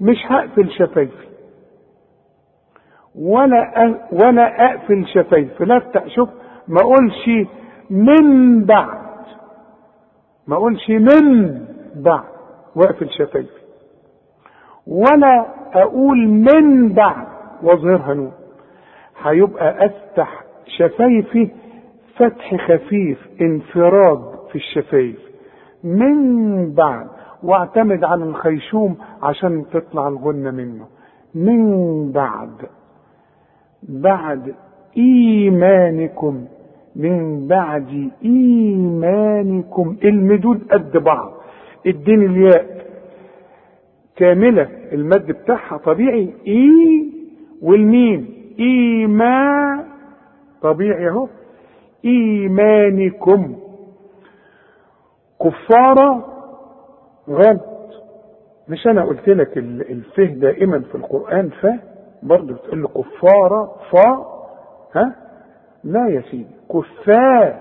[0.00, 1.26] مش هقفل شفايفي.
[3.18, 3.94] ولا.
[4.12, 5.64] ولا أقفل شفايفي.
[5.64, 6.28] لا افتح شوف
[6.68, 7.48] ما أقولش
[7.90, 9.04] من بعد.
[10.46, 11.60] ما اقولش من
[11.94, 12.24] بعد.
[12.76, 13.64] واقفل شفايفي
[14.86, 17.26] ولا أقول من بعد
[17.62, 18.32] وأظهرها نون.
[19.22, 20.44] هيبقى أفتح
[20.78, 21.48] شفايفي
[22.16, 25.18] فتح خفيف انفراد في الشفايف.
[25.84, 27.08] من بعد.
[27.42, 30.86] واعتمد على الخيشوم عشان تطلع الغنة منه.
[31.34, 32.56] من بعد.
[33.82, 34.54] بعد
[34.96, 36.44] إيمانكم.
[36.96, 39.96] من بعد إيمانكم.
[40.04, 41.32] المدود قد بعض.
[41.86, 42.86] ادين الياء
[44.16, 44.68] كاملة.
[44.92, 46.34] المد بتاعها طبيعي.
[46.46, 46.72] إي
[47.62, 48.34] والميم.
[48.60, 49.84] ايمان
[50.62, 51.28] طبيعي أهو.
[52.04, 53.56] إيمانكم.
[55.42, 56.26] كفارة.
[57.28, 57.60] غلط.
[58.68, 61.66] مش أنا قلت لك الفه دائما في القرآن ف
[62.22, 63.76] برضه بتقول له كفارة.
[63.90, 64.26] فا.
[64.94, 65.16] ها؟
[65.84, 66.53] لا يا سيدي.
[66.72, 67.54] كفار.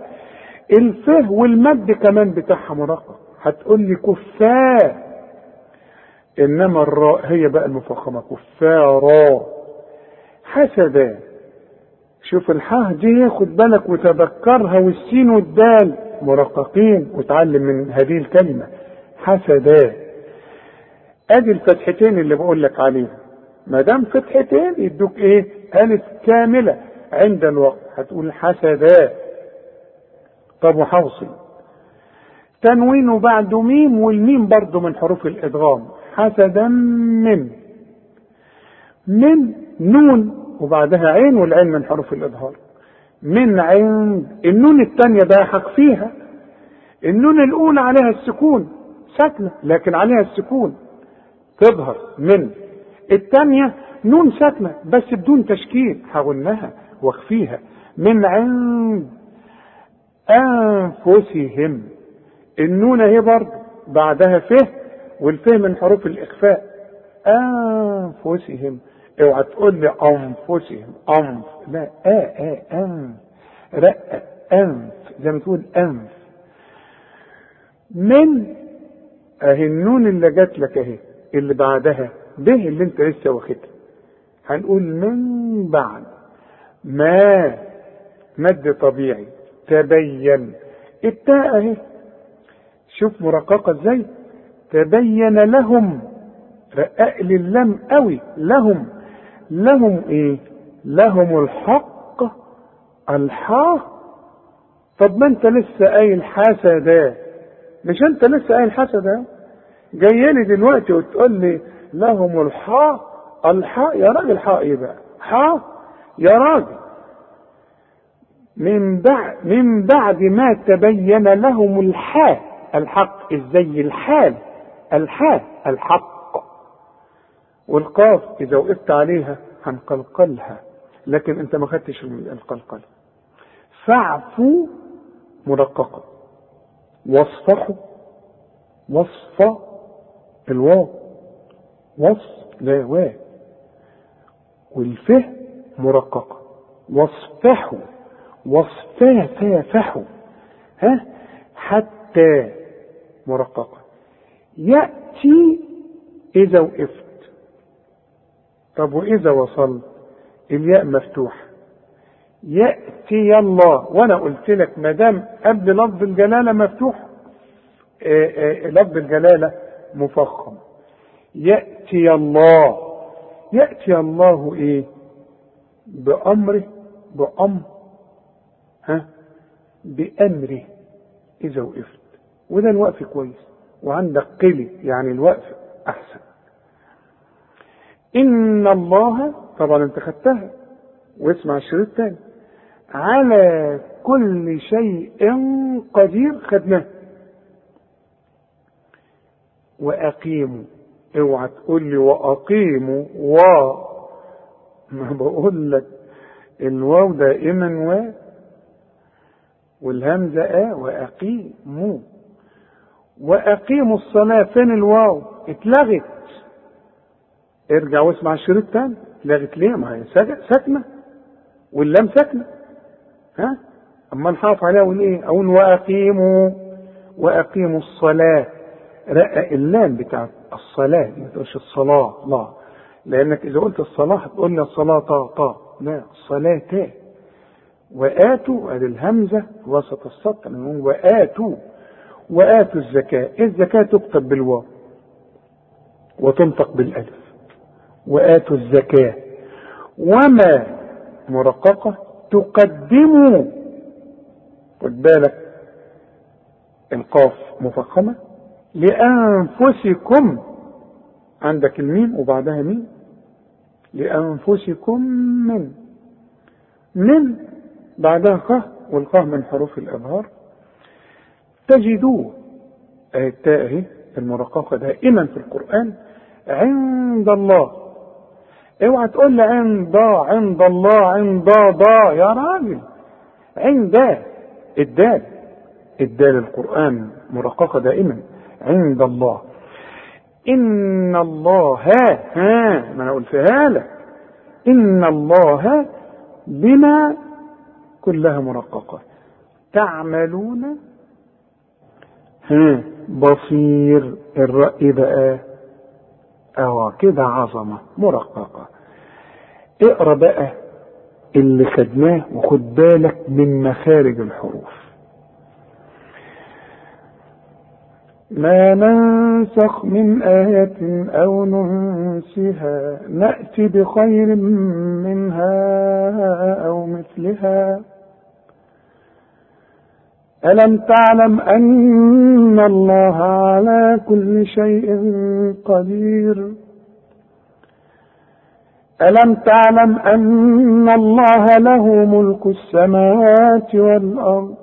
[0.74, 4.96] الفه والمد كمان بتاعها مرقق هتقول لي كفار.
[6.40, 8.22] إنما الراء هي بقى المفخمة.
[8.22, 9.46] كفارا.
[10.44, 11.20] حسدا.
[12.24, 15.96] شوف الحاء دي خد بالك وتذكرها والسين والدال.
[16.22, 18.68] مرققين وتعلم من هذه الكلمة.
[19.18, 19.94] حسدا.
[21.32, 23.18] أدي الفتحتين اللي بقول لك عليها
[23.68, 25.46] ما دام فتحتين يدوك إيه؟
[25.76, 26.78] ألف كاملة.
[27.14, 29.14] عند الوقت هتقول حسدا
[30.62, 31.28] طب وحوصل
[32.62, 35.86] تنوين بعد ميم والميم برضه من حروف الإدغام.
[36.16, 37.50] حسدا من
[39.08, 42.56] من نون وبعدها عين والعين من حروف الإظهار.
[43.24, 46.12] من عند النون الثانية بقى فيها.
[47.06, 48.70] النون الأولى عليها السكون.
[49.18, 50.76] ساكنة لكن عليها السكون.
[51.60, 52.50] تظهر من.
[53.12, 53.74] الثانية
[54.06, 56.02] نون ساكنة بس بدون تشكيل.
[56.12, 56.72] هقولها
[57.04, 57.60] واخفيها
[57.98, 59.10] من عند
[60.30, 61.82] أنفسهم.
[62.60, 63.52] النون اهي برضه
[63.88, 64.68] بعدها فه
[65.22, 66.74] والفه من حروف الإخفاء.
[67.28, 68.80] أنفسهم.
[69.22, 70.94] اوعى تقول لي أنفسهم.
[71.10, 71.46] أنف.
[71.68, 73.16] لا آ آ أنف.
[73.74, 74.24] رق
[74.54, 74.94] أنف.
[75.24, 76.12] زي ما تقول أنف.
[77.96, 78.56] من
[79.44, 80.98] اهي النون اللي جات لك اهي
[81.34, 83.70] اللي بعدها به اللي انت لسه واخدها.
[84.48, 86.04] هنقول من بعد.
[86.84, 87.56] ما
[88.38, 89.28] مد طبيعي.
[89.68, 90.54] تبين.
[91.06, 91.76] التاء اهي
[93.00, 94.06] شوف مرققة إزاي.
[94.72, 96.02] تبين لهم.
[96.78, 98.88] رقق لي اللام قوي لهم.
[99.52, 100.38] لهم إيه؟
[100.86, 102.24] لهم الحق.
[103.10, 103.80] الحا
[105.00, 107.16] طب ما انت لسه قايل حسدا
[107.86, 109.26] مش انت لسه قايل حسدا
[109.94, 111.62] جاي لي دلوقتي وتقول لي
[111.94, 113.00] لهم الحا
[113.46, 115.62] الحا يا راجل حا إيه بقى؟ حا
[116.18, 116.78] يا راجل.
[118.58, 122.40] من بعد من بعد ما تبين لهم الحا
[122.76, 124.36] الحق إزاي؟ الحال
[124.94, 126.34] الحا الحق.
[127.68, 130.60] والقاف إذا وقفت عليها هنقلقلها
[131.08, 132.82] لكن أنت ما خدتش القلقله
[133.86, 134.68] فاعفوا
[135.48, 136.04] مرققه
[137.10, 137.76] واصفحوا
[138.90, 139.58] وصف
[140.50, 140.90] الواو.
[141.98, 143.08] وصف لا وا
[144.72, 145.24] والفه
[145.78, 146.38] مرققه
[146.94, 147.80] واصفحوا.
[148.46, 150.04] وصفا فافحوا.
[150.80, 151.06] ها؟
[151.56, 152.52] حتى
[153.28, 153.78] مرققه
[154.58, 155.60] يأتي
[156.36, 157.32] إذا وقفت.
[158.76, 159.82] طب وإذا وصل
[160.52, 161.44] الياء مفتوح.
[162.44, 166.96] يأتي الله وأنا قلت لك ما دام قبل لفظ الجلالة مفتوح
[168.04, 169.52] آآ آآ لفظ الجلالة
[169.96, 170.54] مفخم.
[171.36, 172.78] يأتي الله
[173.54, 174.84] يأتي الله إيه؟
[175.88, 176.64] بأمره
[177.16, 177.62] بأمر
[178.84, 179.06] ها
[179.86, 180.62] بأمره
[181.44, 182.00] إذا وقفت.
[182.50, 183.48] وده الوقف كويس.
[183.84, 185.56] وعندك قلي يعني الوقف
[185.88, 186.20] أحسن.
[188.16, 190.50] إن الله طبعا أنت خدتها.
[191.20, 192.16] واسمع الشريط تاني.
[192.90, 195.12] على كل شيء
[195.94, 196.86] قدير خدناه.
[199.80, 200.64] وأقيموا.
[201.18, 203.06] اوعى تقول لي وأقيموا.
[203.16, 203.38] و
[205.00, 205.86] ما بقول لك.
[206.62, 208.12] الواو دائما و
[209.82, 212.00] والهمزة آ وأقيموا
[213.22, 214.44] وأقيموا الصلاة.
[214.44, 216.04] فين الواو؟ اتلغت.
[217.72, 220.04] ارجع واسمع الشريط تاني اتلغت ليه؟ ما هي
[220.50, 220.84] ساكنة.
[221.74, 222.46] واللام ساكنة.
[223.40, 223.58] ها؟
[224.14, 226.50] أما نحافظ عليها أقول إيه؟ أقول واقيموا
[227.18, 228.46] واقيموا الصلاة.
[229.10, 231.12] رقق اللام بتاعت الصلاة.
[231.18, 232.16] ما تقولش الصلاة.
[232.28, 232.63] لا.
[233.06, 235.00] لأنك إذا قلت الصلاة لي الصلاة
[235.38, 236.88] طا لا الصلاة تا
[237.96, 241.56] وآتوا ادي الهمزة وسط السطر نقول وآتوا
[242.30, 243.30] وآتوا الزكاة.
[243.40, 244.64] الزكاة؟ تكتب بالواو
[246.20, 247.16] وتنطق بالألف.
[248.08, 249.14] وآتوا الزكاة.
[249.98, 250.78] وما
[251.30, 251.96] مرققة؟
[252.32, 253.44] تقدموا.
[254.82, 255.54] خد بالك.
[256.94, 258.16] القاف مفخمة.
[258.76, 260.40] لأنفسكم.
[261.42, 262.88] عندك الميم وبعدها ميم.
[263.94, 265.02] لأنفسكم
[265.48, 265.72] من.
[266.96, 267.36] من
[267.98, 270.26] بعدها قه والقه من حروف الإظهار
[271.68, 272.34] تجدوه
[273.16, 273.84] التاء
[274.18, 275.94] المرققة دائما في القرآن
[276.48, 277.72] عند الله.
[278.84, 282.80] اوعى تقول لي عند عند الله عند ضا يا راجل.
[283.58, 283.96] عند
[284.80, 285.22] الدال.
[286.02, 288.18] الدال القرآن مرققة دائما.
[288.62, 289.42] عند الله.
[290.50, 291.74] إن الله
[292.36, 293.90] ها ما أنا قلتها لك
[294.68, 295.86] إن الله
[296.48, 297.16] بما
[298.02, 299.00] كلها مرققة.
[299.74, 300.78] تعملون
[302.48, 305.40] ها بصير الرأي بقى
[306.58, 308.68] آه كده عظمة مرققة.
[309.84, 310.52] اقرأ بقى
[311.36, 314.83] اللي خدناه وخد بالك من مخارج الحروف.
[318.38, 324.36] ما ننسخ من آية أو ننسها نأتي بخير
[325.06, 325.56] منها
[326.66, 327.80] أو مثلها.
[330.46, 334.88] ألم تعلم أن الله على كل شيء
[335.66, 336.54] قدير؟
[339.02, 344.63] ألم تعلم أن الله له ملك السماوات والأرض؟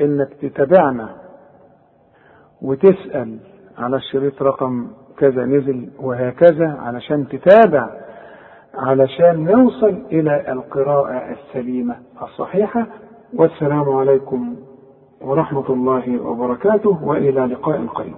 [0.00, 1.16] إنك تتابعنا
[2.62, 3.38] وتسأل
[3.78, 7.90] على الشريط رقم كذا نزل وهكذا علشان تتابع
[8.74, 12.86] علشان نوصل إلى القراءة السليمة الصحيحة.
[13.34, 14.56] والسلام عليكم
[15.20, 18.14] ورحمة الله وبركاته وإلى لقاء قريب.